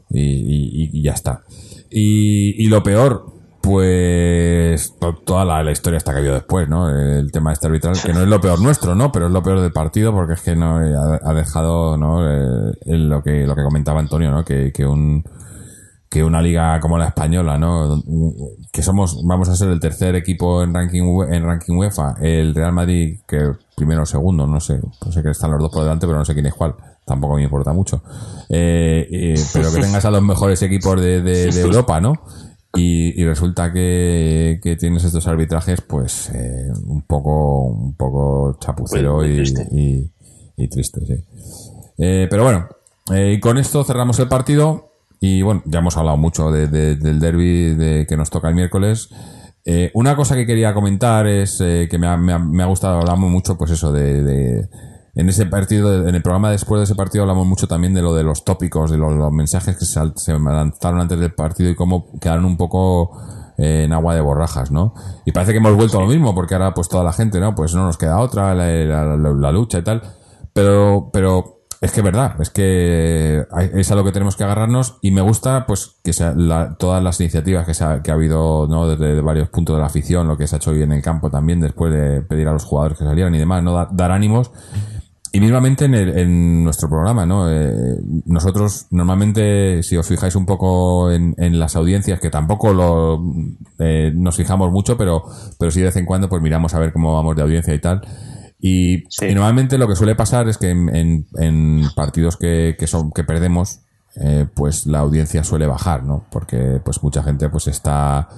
[0.09, 1.43] y, y- y ya está.
[1.89, 3.33] Y, y lo peor,
[3.65, 6.89] pues to- toda la, la historia está habido después, ¿no?
[6.89, 9.11] El tema este arbitral, que no es lo peor nuestro, ¿no?
[9.11, 12.21] Pero es lo peor del partido porque es que no ha, ha dejado, ¿no?
[12.29, 14.43] Eh, lo que lo que comentaba Antonio, ¿no?
[14.43, 15.23] Que, que un
[16.09, 18.01] que una liga como la española, ¿no?
[18.71, 22.71] Que somos, vamos a ser el tercer equipo en ranking en ranking UEFA, el Real
[22.71, 26.05] Madrid que primero o segundo, no sé, no sé que están los dos por delante,
[26.05, 28.01] pero no sé quién es cuál, tampoco me importa mucho.
[28.47, 32.13] Eh, eh, pero que tengas a los mejores equipos de, de- de Europa, ¿no?
[32.75, 39.15] Y, y resulta que, que tienes estos arbitrajes, pues eh, un poco, un poco chapucero
[39.15, 39.67] Muy- muy y, triste.
[39.71, 40.11] y,
[40.57, 41.13] y triste, sí.
[41.97, 42.67] Eh, pero bueno,
[43.13, 44.91] eh, y con esto cerramos el partido.
[45.21, 48.55] Y bueno, ya hemos hablado mucho de- de- del derby de, que nos toca el
[48.55, 49.09] miércoles.
[49.63, 52.67] Eh, una cosa que quería comentar es eh, que me ha, me ha- me ha
[52.67, 54.67] gustado, hablamos mucho, pues eso, de, de-
[55.15, 58.13] en ese partido, en el programa después de ese partido hablamos mucho también de lo
[58.13, 59.99] de los tópicos, de los, mensajes que se,
[60.39, 63.17] lanzaron antes del partido y cómo quedaron un poco
[63.57, 64.93] eh, en agua de borrajas, ¿no?
[65.25, 67.55] Y parece que hemos vuelto a lo mismo, porque ahora pues toda la gente, ¿no?
[67.55, 70.01] Pues no nos queda otra, la, la- la- lucha y tal.
[70.51, 73.45] Pero, pero es que es verdad, es que
[73.75, 76.33] es a lo que tenemos que agarrarnos y me gusta pues que sea
[76.79, 78.87] todas las iniciativas que, se ha, que ha habido ¿no?
[78.87, 81.29] desde varios puntos de la afición, lo que se ha hecho hoy en el campo
[81.29, 84.51] también después de pedir a los jugadores que salieran y demás, no Da- dar ánimos.
[85.35, 87.51] Y mismamente en, el- en nuestro programa, ¿no?
[87.51, 93.21] Eh, nosotros normalmente, si os fijáis un poco en, en las audiencias, que tampoco lo,
[93.79, 95.23] eh, nos fijamos mucho, pero,
[95.59, 97.79] pero sí de vez en cuando pues miramos a ver cómo vamos de audiencia y
[97.79, 98.01] tal.
[98.59, 99.25] Y, Sí.
[99.25, 103.11] y normalmente lo que suele pasar es que en, en- en partidos que, que son
[103.11, 103.81] que perdemos,
[104.15, 106.23] eh, pues la audiencia suele bajar, ¿no?
[106.31, 108.29] Porque pues mucha gente pues está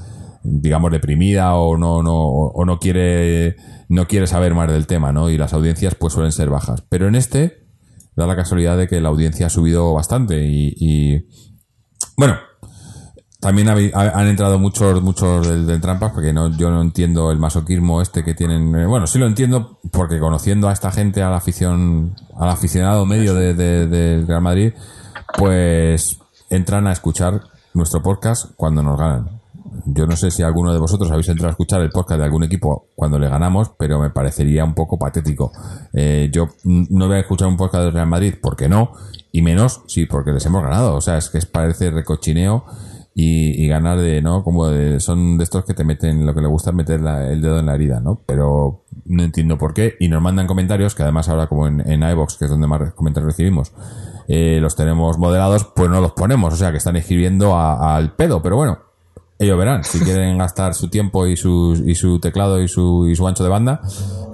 [0.50, 3.56] digamos deprimida o no no o no quiere
[3.90, 5.30] no quiere saber más del tema, ¿no?
[5.30, 6.82] Y las audiencias pues suelen ser bajas.
[6.90, 7.68] Pero en este
[8.16, 11.28] da la casualidad de que la audiencia ha subido bastante y,
[12.18, 12.36] bueno,
[13.40, 18.02] también han entrado muchos muchos del, del trampas porque no yo no entiendo el masoquismo
[18.02, 21.38] este que tienen eh, bueno sí lo entiendo porque conociendo a esta gente a la
[21.38, 24.74] afición al aficionado medio de, de- del Real Madrid
[25.38, 26.18] pues
[26.50, 27.42] entran a escuchar
[27.76, 29.37] nuestro podcast cuando nos ganan
[29.86, 32.44] yo no sé si alguno de vosotros habéis entrado a escuchar el podcast de algún
[32.44, 35.52] equipo cuando le ganamos, pero me parecería un poco patético.
[35.94, 38.92] Eh, yo no voy a escuchar un podcast del Real Madrid porque no,
[39.32, 40.96] y menos sí porque les hemos ganado.
[40.96, 42.66] O sea, es que es, parece recochineo
[43.20, 44.44] y, ganar de, ¿no?
[44.44, 47.28] Como de, son de estos que te meten, lo que le gusta es meter la-
[47.32, 48.22] el dedo en la herida, ¿no?
[48.28, 49.96] Pero no entiendo por qué.
[50.00, 53.32] Y nos mandan comentarios, que además ahora como en, en que es donde más comentarios
[53.34, 53.74] recibimos,
[54.28, 56.54] eh, los tenemos moderados, pues no los ponemos.
[56.54, 58.87] O sea, que están escribiendo al pedo, pero bueno.
[59.40, 63.16] Ellos verán, si quieren gastar su tiempo y su, y su teclado y su, y
[63.16, 63.82] su ancho de banda,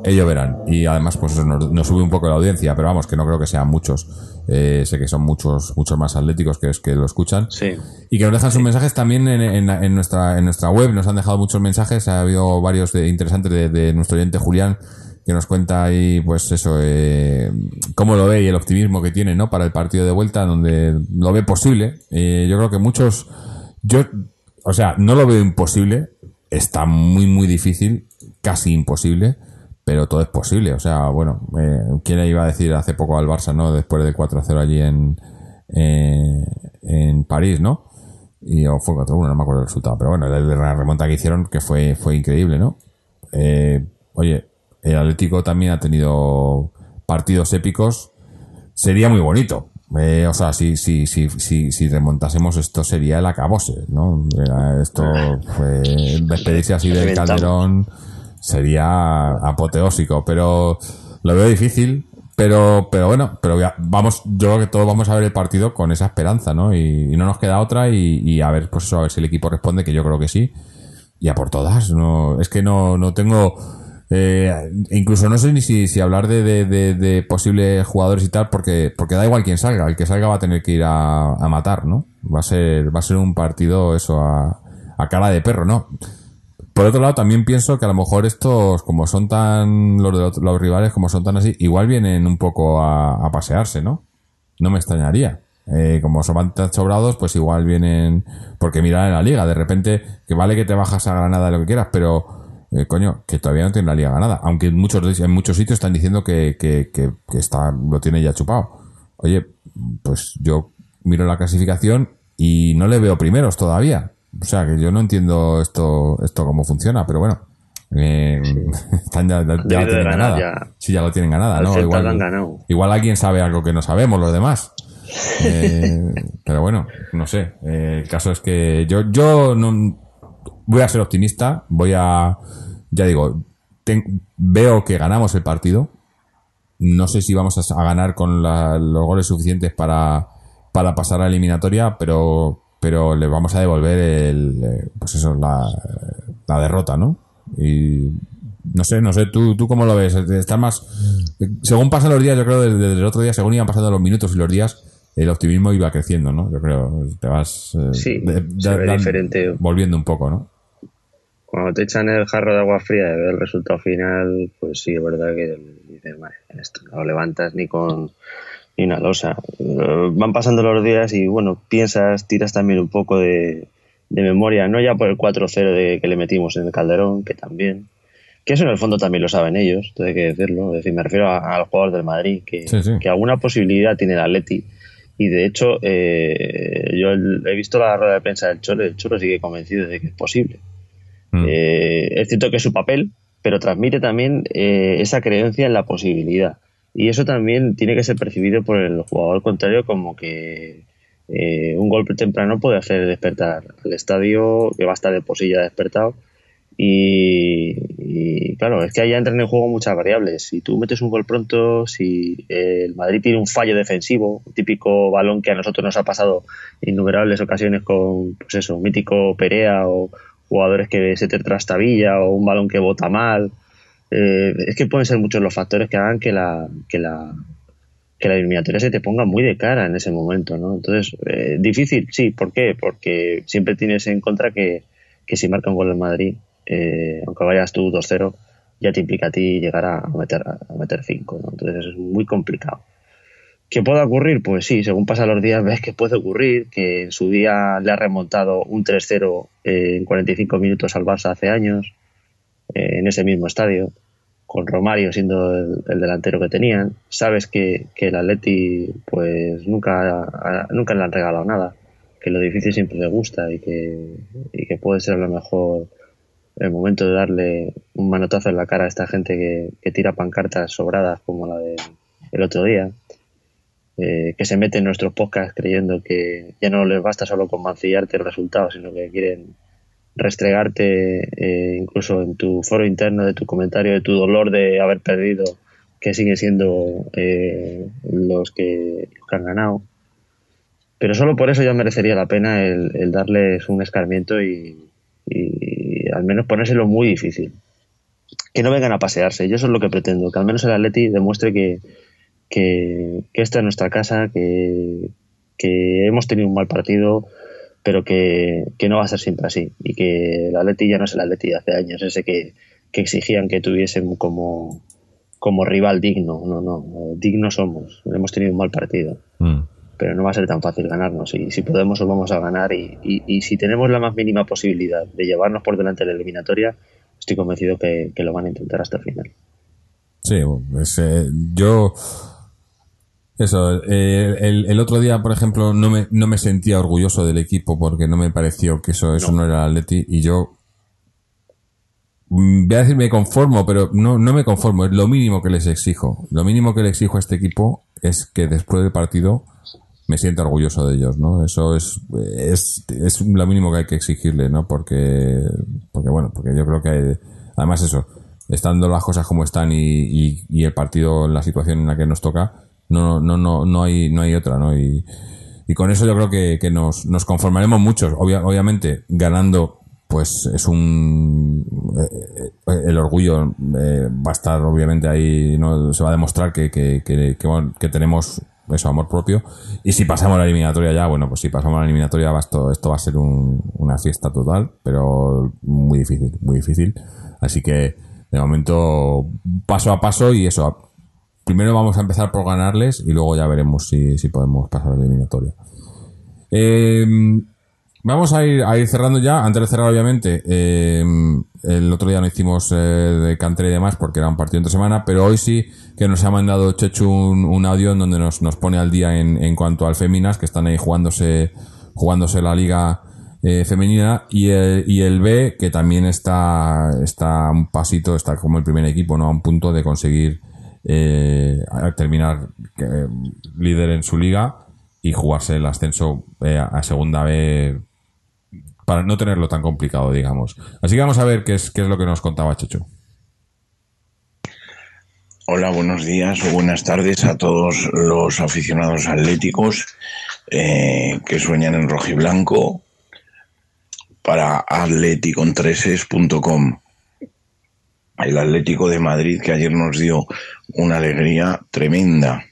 [0.05, 0.59] ellos verán.
[0.67, 3.25] Y además, pues eso nos, nos sube un poco la audiencia, pero vamos, que no
[3.25, 4.07] creo que sean muchos.
[4.47, 7.47] Eh, sé que son muchos, muchos más atléticos que, que lo escuchan.
[7.49, 7.75] Sí.
[8.09, 10.91] Y que nos dejan sus mensajes también en, en- en nuestra, en nuestra web.
[10.93, 12.07] Nos han dejado muchos mensajes.
[12.07, 14.77] Ha habido varios de, interesantes de, de nuestro oyente Julián,
[15.25, 17.49] que nos cuenta ahí, pues eso, eh,
[17.95, 19.49] cómo lo ve y el optimismo que tiene, ¿no?
[19.49, 21.99] Para el partido de vuelta, donde lo ve posible.
[22.11, 23.27] Eh, yo creo que muchos,
[23.81, 24.03] yo,
[24.63, 26.09] o sea, no lo veo imposible.
[26.49, 28.07] Está muy, muy difícil,
[28.41, 29.37] casi imposible.
[29.85, 30.73] Pero todo es posible.
[30.73, 33.73] O sea, bueno, eh, ¿quién iba a decir hace poco al Barça, ¿no?
[33.73, 35.19] Después del 4-0 allí en,
[35.75, 36.45] eh,
[36.83, 37.89] en París, ¿no?
[38.39, 39.97] Y o fue 4-1, no me acuerdo el resultado.
[39.97, 42.77] Pero bueno, la remonta que hicieron, que fue, fue increíble, ¿no?
[43.33, 44.49] Eh, oye,
[44.83, 46.71] el Atlético también ha tenido
[47.05, 48.13] partidos épicos.
[48.73, 49.69] Sería muy bonito.
[49.99, 54.25] Eh, o sea, si, si, si, si, si remontásemos esto sería el acabose, ¿no?
[54.35, 55.03] Era Esto
[55.55, 55.81] fue
[56.21, 57.13] despedirse así del.
[57.13, 57.87] Calderón
[58.39, 60.79] sería apoteósico, pero
[61.21, 62.07] lo veo difícil.
[62.35, 65.75] Pero, pero bueno, pero ya vamos, yo creo que todos vamos a ver el partido
[65.75, 66.73] con esa esperanza, ¿no?
[66.73, 69.19] Y, y no nos queda otra y, y a ver, pues eso, a ver si
[69.19, 70.51] el equipo responde, que yo creo que sí.
[71.19, 73.55] Y a por todas, no, es que no, no tengo,
[74.09, 79.25] eh, incluso no sé ni si, hablar de, de, posibles jugadores y tal, porque, da
[79.25, 82.05] igual quién salga, el que salga va a tener que ir a, matar, ¿no?
[82.23, 84.59] Va a ser, va a ser un partido eso a,
[85.09, 85.87] cara de perro, ¿no?
[86.73, 90.61] Por otro lado, también pienso que a lo mejor estos, como son tan, los, los,
[90.61, 94.03] rivales, como son tan así, igual vienen un poco a, a pasearse, ¿no?
[94.59, 95.39] No me extrañaría.
[95.65, 98.25] Eh, como son tan sobrados, pues igual vienen,
[98.59, 101.59] porque mirar en la liga, de repente, que vale que te bajas a Granada lo
[101.59, 102.42] que quieras, pero,
[102.75, 104.39] eh, coño, que todavía no tiene la liga ganada.
[104.43, 108.21] Aunque en muchos, en muchos sitios están diciendo que, que, que, que está, lo tiene
[108.21, 108.77] ya chupado.
[109.17, 109.45] Oye,
[110.01, 110.71] pues yo
[111.03, 114.11] miro la clasificación y no le veo primeros todavía.
[114.41, 117.39] O sea, que yo no entiendo esto, esto cómo funciona, pero bueno.
[117.95, 118.41] Eh,
[119.05, 120.39] están ya, de tienen ganada.
[120.39, 120.67] ya.
[120.77, 121.79] Sí, ya lo tienen ganada, ¿no?
[121.79, 124.73] Igual, lo igual alguien sabe algo que no sabemos los demás.
[125.45, 126.11] Eh,
[126.43, 127.53] pero bueno, no sé.
[127.63, 130.02] Eh, el caso es que yo, yo no
[130.65, 131.65] voy a ser optimista.
[131.69, 132.37] Voy a,
[132.91, 133.43] ya digo,
[134.37, 135.89] veo que ganamos el partido.
[136.79, 140.27] No sé si vamos a, ganar con la- los goles suficientes para,
[140.71, 145.33] para pasar a la eliminatoria, pero, pero le vamos a devolver el, eh, pues eso,
[145.35, 145.65] la,
[146.59, 147.17] derrota, ¿no?
[147.57, 148.09] Y
[148.73, 150.15] no sé, no sé, tú, tú cómo lo ves.
[150.15, 150.85] Estás más,
[151.61, 154.01] según pasan los días, yo creo desde, desde el otro día, según iban pasando los
[154.01, 154.83] minutos y los días,
[155.15, 156.51] el optimismo iba creciendo, ¿no?
[156.51, 159.53] Yo creo, te vas eh, Sí, de- se de- ve dan- diferente.
[159.59, 160.47] volviendo un poco, ¿no?
[161.45, 164.95] Cuando te echan el jarro de agua fría de ver el resultado final, pues sí,
[164.95, 165.55] es verdad que
[165.87, 168.09] dices, "Vale, esto no lo levantas ni con
[168.75, 169.37] ni una losa.
[169.59, 173.67] Van pasando los días y bueno, piensas, tiras también un poco de,
[174.09, 177.35] de memoria, no ya por el 4-0 de que le metimos en el Calderón, que
[177.35, 177.87] también,
[178.43, 181.03] que eso en el fondo también lo saben ellos, hay que decirlo, es decir, me
[181.03, 182.93] refiero a, a los jugadores del Madrid, que, Sí, sí.
[182.99, 184.63] que alguna posibilidad tiene el Atleti.
[185.17, 188.95] Y de hecho, eh, yo he visto la rueda de prensa del Cholo y el
[188.95, 190.59] Cholo sigue convencido de que es posible.
[191.31, 191.45] Mm.
[191.47, 193.11] Eh, es cierto que es su papel,
[193.41, 196.57] pero transmite también eh, esa creencia en la posibilidad.
[196.93, 200.83] Y eso también tiene que ser percibido por el jugador contrario como que
[201.27, 205.37] eh, un golpe temprano puede hacer despertar al estadio, que va a estar de por
[205.37, 206.15] sí ya despertado.
[206.77, 210.43] Y, claro, es que allá entran en juego muchas variables.
[210.43, 215.11] Si tú metes un gol pronto, si el Madrid tiene un fallo defensivo, un típico
[215.11, 216.43] balón que a nosotros nos ha pasado
[216.81, 220.09] innumerables ocasiones con, pues eso, un mítico Perea o
[220.49, 223.51] jugadores que se te trastabilla o un balón que bota mal.
[224.11, 227.33] Eh, es que pueden ser muchos los factores que hagan que la, que la,
[228.19, 230.75] que la eliminatoria se te ponga muy de cara en ese momento, ¿no?
[230.75, 232.75] Entonces, eh, difícil, sí, ¿por qué?
[232.79, 234.83] Porque siempre tienes en contra que,
[235.25, 236.35] que si marca un gol en Madrid,
[236.65, 238.33] eh, aunque vayas tú 2-0,
[238.79, 241.49] ya te implica a ti llegar a meter a meter 5, ¿no?
[241.51, 242.81] Entonces es muy complicado.
[243.69, 244.43] ¿Qué puede ocurrir?
[244.43, 247.91] Pues sí, según pasan los días ves que puede ocurrir, que en su día le
[247.91, 251.93] ha remontado un 3-0 eh, en 45 minutos al Barça hace años,
[252.75, 253.91] eh, en ese mismo estadio,
[254.45, 256.93] con Romario siendo el, el delantero que tenían.
[257.09, 261.73] Sabes que, que el Atleti pues nunca, nunca le han regalado nada,
[262.21, 264.17] que lo difícil siempre le gusta y que,
[264.51, 265.87] y que puede ser a lo mejor
[266.57, 270.13] el momento de darle un manotazo en la cara a esta gente que, que tira
[270.13, 271.77] pancartas sobradas como la del
[272.31, 272.91] el otro día
[273.95, 277.61] eh, que se mete en nuestros podcasts creyendo que ya no les basta solo con
[277.61, 279.55] mancillarte el resultado, sino que quieren
[280.15, 284.99] restregarte eh, incluso en tu foro interno de tu comentario de tu dolor de haber
[284.99, 285.43] perdido,
[286.01, 289.83] que siguen siendo eh, los, que, han ganado.
[290.97, 294.77] Pero solo por eso ya merecería la pena el darles un escarmiento y,
[295.25, 297.53] y al menos ponérselo muy difícil.
[298.53, 300.71] Que no vengan a pasearse, yo eso es lo que pretendo, que al menos el
[300.71, 301.79] Atleti demuestre que,
[302.49, 305.09] que, esta es nuestra casa, que,
[305.57, 307.27] que hemos tenido un mal partido,
[307.83, 309.71] pero que, que no va a ser siempre así.
[309.83, 312.53] Y que el Atleti ya no es el Atleti de hace años, ese que,
[312.93, 314.81] exigían que tuviesen como,
[315.39, 316.41] como rival digno.
[316.45, 316.85] No, no,
[317.17, 318.01] dignos somos.
[318.05, 319.63] Hemos tenido un mal partido, Mm.
[320.03, 321.33] Pero no va a ser tan fácil ganarnos.
[321.33, 322.73] Y si podemos, os vamos a ganar.
[322.73, 326.15] Y, y, y si tenemos la más mínima posibilidad de llevarnos por delante de la
[326.17, 326.75] eliminatoria,
[327.17, 329.31] estoy convencido que, que lo van a intentar hasta el final.
[330.21, 331.93] Sí, pues, eh, yo.
[333.37, 337.37] Eso, eh, el, el otro día, por ejemplo, no me, no me sentía orgulloso del
[337.37, 340.57] equipo porque no me pareció que eso, eso no, era Atleti y yo.
[342.27, 345.49] mm, Voy a decir me conformo, pero no, no me conformo, es lo mínimo que
[345.49, 346.27] les exijo.
[346.29, 349.45] Lo mínimo que le exijo a este equipo es que después del partido
[350.07, 351.43] me sienta orgulloso de ellos, ¿no?
[351.45, 352.01] Eso es,
[352.37, 354.67] es, es lo mínimo que hay que exigirle, ¿no?
[354.67, 355.39] Porque,
[355.91, 357.17] porque bueno, porque yo creo que
[357.55, 358.05] además eso,
[358.49, 361.95] estando las cosas como están y, y, y el partido en la situación en la
[361.97, 362.53] que nos toca,
[362.89, 364.77] no, no, no, no hay, no hay otra, ¿no?
[364.77, 365.05] Y,
[365.67, 368.11] y con eso yo creo que, que nos, nos conformaremos muchos.
[368.13, 369.79] Obvia- obviamente, ganando,
[370.09, 371.65] pues es un.
[371.97, 373.43] eh, eh, el orgullo
[373.79, 375.93] eh, va a estar, obviamente, ahí, ¿no?
[375.93, 379.43] Se va a demostrar que, que, que, que, bueno, que tenemos eso, amor propio.
[379.83, 382.89] Y si pasamos la eliminatoria ya, bueno, pues si pasamos la eliminatoria, va esto, esto
[382.89, 386.93] va a ser un- una fiesta total, pero muy difícil, muy difícil.
[387.41, 387.95] Así que,
[388.31, 389.27] de momento,
[389.65, 390.91] paso a paso y eso,
[391.45, 395.05] primero vamos a empezar por ganarles y luego ya veremos si, si podemos pasar la
[395.05, 395.53] eliminatoria.
[396.51, 397.05] Eh,
[398.03, 399.43] vamos a ir, a ir cerrando ya.
[399.43, 401.03] Antes de cerrar, obviamente, eh,
[401.63, 404.71] el otro día no hicimos eh, de cantera y demás porque era un partido entre
[404.71, 405.65] semana, pero hoy sí
[405.97, 409.17] que nos ha mandado Chechu un, un audio en donde nos, nos pone al día
[409.17, 411.53] en, en cuanto al Féminas, que están ahí jugándose,
[411.93, 413.01] jugándose la liga
[413.41, 418.57] eh, femenina y el, y el B que también está, está un pasito, está como
[418.57, 419.25] el primer equipo, ¿no?
[419.25, 420.41] A un punto de conseguir
[420.85, 421.59] eh,
[421.95, 422.49] terminar
[423.57, 424.57] líder en su liga
[425.01, 427.81] y jugarse el ascenso a segunda B
[428.93, 430.55] para no tenerlo tan complicado, digamos.
[430.79, 432.85] Así que vamos a ver qué es, qué es lo que nos contaba Checho.
[435.47, 439.87] Hola, buenos días o buenas tardes a todos los aficionados atléticos
[440.51, 442.83] eh, que sueñan en rojiblanco
[444.21, 446.79] para atleticontreses.com.
[448.19, 450.27] El Atlético de Madrid que ayer nos dio
[450.75, 452.45] una alegría tremenda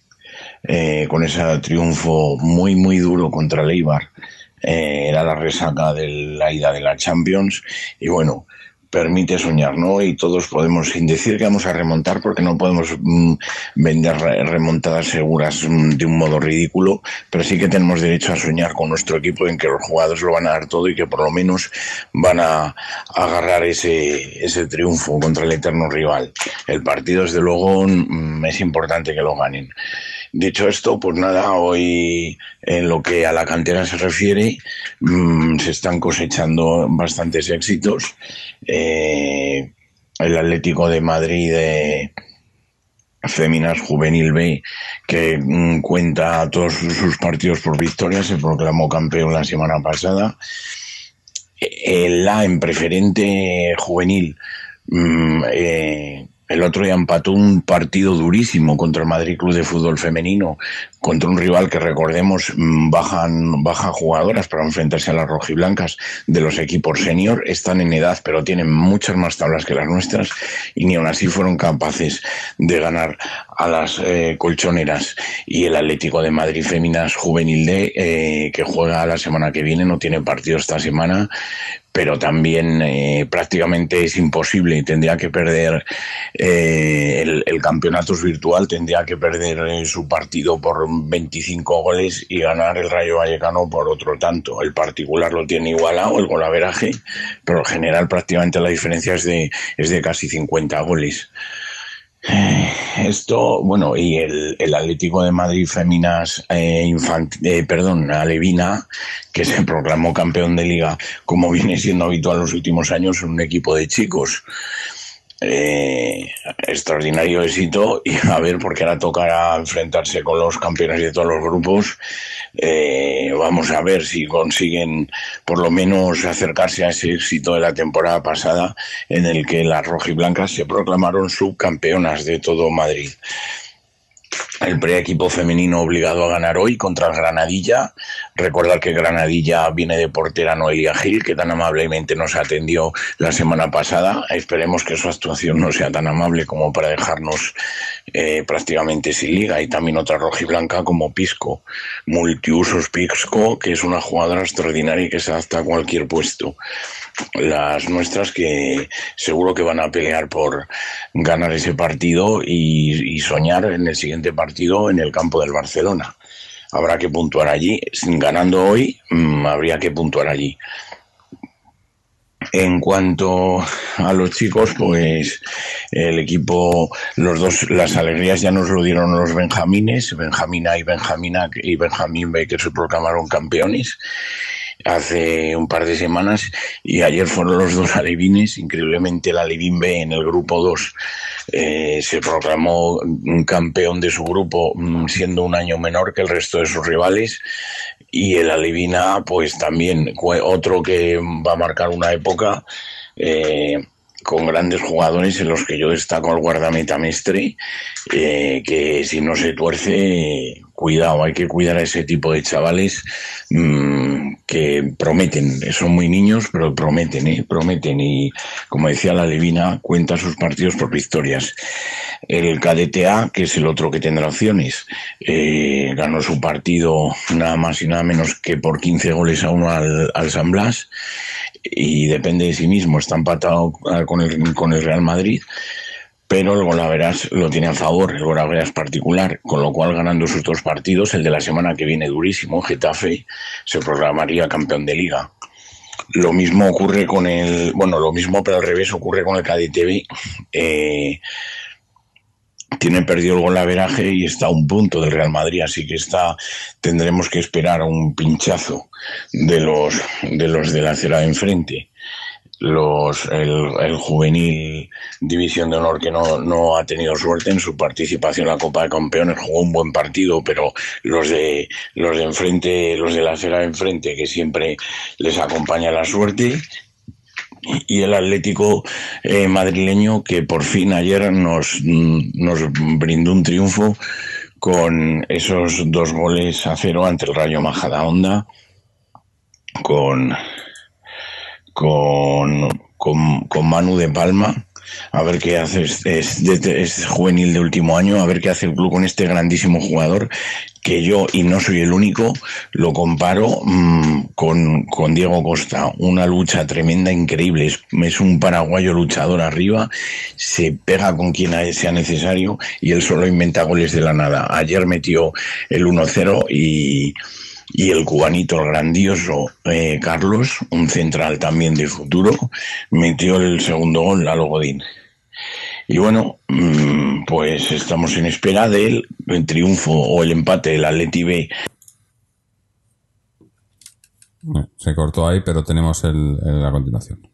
[0.63, 4.09] eh, con ese triunfo muy, muy duro contra el Eibar.
[4.62, 7.64] Eh, era la resaca de la ida de la Champions
[7.99, 8.45] y bueno,
[8.91, 10.01] permite soñar, ¿no?
[10.01, 13.36] Y todos podemos, sin decir que vamos a remontar, porque no podemos mm,
[13.76, 18.74] vender remontadas seguras mm, de un modo ridículo, pero sí que tenemos derecho a soñar
[18.74, 21.22] con nuestro equipo en que los jugadores lo van a dar todo y que por
[21.22, 21.72] lo menos
[22.14, 22.76] van a,
[23.16, 26.34] agarrar ese, ese triunfo contra el eterno rival.
[26.68, 29.70] El partido, desde luego, mm, es importante que lo ganen.
[30.34, 34.57] Dicho esto, pues nada, hoy en lo que a la cantera se refiere,
[35.59, 38.15] se están cosechando bastantes éxitos.
[38.65, 39.73] Eh,
[40.19, 42.13] el Atlético de Madrid de
[43.23, 44.63] Féminas Juvenil B,
[45.05, 50.38] que mm, cuenta todos sus partidos por victoria, se proclamó campeón la semana pasada.
[51.59, 54.38] El A en preferente juvenil
[54.88, 59.97] mm, eh, el otro día empató un partido durísimo contra el Madrid Club de Fútbol
[59.97, 60.58] Femenino,
[60.99, 65.97] contra un rival que recordemos mm, bajan, baja jugadoras para enfrentarse a las rojiblancas
[66.28, 67.43] de los equipos senior.
[67.47, 70.30] Están en edad, pero tienen muchas más tablas que las nuestras
[70.76, 72.22] y ni aún así fueron capaces
[72.58, 73.18] de ganar
[73.58, 75.16] a las eh, colchoneras.
[75.45, 79.86] Y el Atlético de Madrid Féminas Juvenil D, eh, que juega la semana que viene,
[79.86, 81.30] no tiene partido esta semana,
[81.91, 85.83] pero también eh, prácticamente es imposible tendría que perder
[86.33, 92.39] eh, el, el, campeonato virtual, tendría que perder eh, su partido por 25 goles y
[92.39, 94.61] ganar el Rayo Vallecano por otro tanto.
[94.61, 96.91] El particular lo tiene igualado, el golaveraje,
[97.43, 101.29] pero en general prácticamente la diferencia es de, es de casi 50 goles.
[102.97, 106.93] Esto, bueno, y el, el Atlético de Madrid Féminas, eh,
[107.43, 108.88] eh, perdón, Alevina,
[109.32, 113.41] que se proclamó campeón de liga, como viene siendo habitual los últimos años, en un
[113.41, 114.43] equipo de chicos.
[115.43, 116.31] Eh,
[116.67, 121.41] extraordinario éxito y a ver porque ahora tocará enfrentarse con los campeones de todos los
[121.41, 121.97] grupos.
[122.53, 125.09] Eh, vamos a ver si consiguen
[125.43, 128.75] por lo menos acercarse a ese éxito de la temporada pasada
[129.09, 133.09] en el que las rojiblancas se proclamaron subcampeonas de todo Madrid
[134.62, 137.93] el pre-equipo femenino obligado a ganar hoy contra el Granadilla.
[138.36, 143.72] Recordar que Granadilla viene de portera Noelia Gil, que tan amablemente nos atendió la semana
[143.72, 144.26] pasada.
[144.30, 147.53] Esperemos que su actuación no sea tan amable como para dejarnos
[148.14, 149.62] eh, prácticamente sin liga.
[149.62, 151.64] Y también otra rojiblanca como Pisco,
[152.05, 156.55] multiusos Pisco, que es una jugadora extraordinaria y que se adapta a cualquier puesto
[157.34, 160.68] las nuestras que seguro que van a pelear por
[161.14, 164.51] ganar ese partido y, soñar en el siguiente partido
[164.89, 166.16] en el campo del Barcelona.
[166.72, 167.80] Habrá que puntuar allí.
[168.04, 170.58] Ganando hoy, mm, habría que puntuar allí.
[172.54, 173.64] En cuanto
[173.97, 175.41] a los chicos, pues
[175.91, 181.49] el equipo, los dos, las alegrías ya nos lo dieron los Benjamines, Benjamina y Benjamina
[181.56, 183.97] y Benjamín B, que se proclamaron campeones
[184.86, 186.51] hace un par de semanas
[186.84, 190.93] y ayer fueron los dos alevines, increíblemente el alevín B en el grupo 2
[191.51, 196.29] eh, se proclamó un campeón de su grupo mm, siendo un año menor que el
[196.29, 197.39] resto de sus rivales.
[198.09, 202.65] Y el alevín A pues también otro que va a marcar una época
[203.15, 203.77] eh,
[204.23, 207.55] con grandes jugadores en los que yo destaco al guardameta Mestre,
[208.13, 213.03] eh, que si no se tuerce, cuidado, hay que cuidar a ese tipo de chavales
[213.51, 217.45] mmm, que prometen, son muy niños, pero prometen, ¿eh?
[217.47, 217.99] prometen.
[217.99, 218.32] Y
[218.67, 221.53] como decía la Levina, cuenta sus partidos por victorias.
[222.27, 224.88] El KDTA, que es el otro que tendrá opciones,
[225.19, 229.69] eh, ganó su partido nada más y nada menos que por 15 goles a uno
[229.69, 230.89] al, San Blas
[231.61, 232.97] y depende de sí mismo.
[232.97, 235.43] Está empatado ah, con el Real Madrid,
[236.32, 240.41] pero el Golaveras lo tiene a favor, el Golaveras particular, con lo cual ganando sus
[240.41, 243.25] dos partidos, el de la semana que viene durísimo, Getafe,
[243.65, 245.29] se programaría campeón de liga.
[246.13, 250.03] Lo mismo ocurre con el, bueno, lo mismo pero al revés ocurre con el KDTV.
[250.53, 251.19] Eh,
[252.79, 256.38] tiene perdido el golaveraje y está a un punto del Real Madrid, así que está
[256.79, 258.89] tendremos que esperar un pinchazo
[259.34, 261.90] de los de los de la acera de enfrente.
[262.62, 264.89] Los, el, el juvenil
[265.20, 268.84] División de Honor que no, no ha tenido suerte en su participación en la Copa
[268.84, 270.72] de Campeones, jugó un buen partido, pero
[271.03, 274.78] los de los de enfrente, los de la acera de enfrente, que siempre
[275.18, 276.62] les acompaña la suerte,
[277.88, 278.84] y el Atlético
[279.24, 283.95] eh, madrileño que por fin ayer nos, nos brindó un triunfo
[284.59, 288.45] con esos dos goles a cero ante el Rayo Majadahonda
[289.84, 290.34] con,
[291.74, 294.65] con, con, con Manu de Palma
[295.11, 298.74] a ver qué hace, es, es, juvenil de último año, a ver qué hace el
[298.74, 300.30] club con este grandísimo jugador
[300.82, 302.34] que yo, y no soy el único,
[302.72, 305.91] lo comparo mmm, con, con, Diego Costa.
[305.99, 307.67] Una lucha tremenda, increíble.
[307.67, 309.91] Es, es, un paraguayo luchador arriba,
[310.36, 314.47] se pega con quien sea necesario y él solo inventa goles de la nada.
[314.49, 315.34] Ayer metió
[315.69, 317.13] el 1-0 y,
[317.74, 322.32] y el cubanito, el grandioso eh, Carlos, un central también de futuro,
[322.91, 324.82] metió el segundo gol a Logodín.
[325.88, 326.38] Y bueno,
[327.28, 331.49] pues estamos en espera del el triunfo o el empate del Atleti B.
[334.78, 337.28] Se cortó ahí, pero tenemos el, el, la continuación.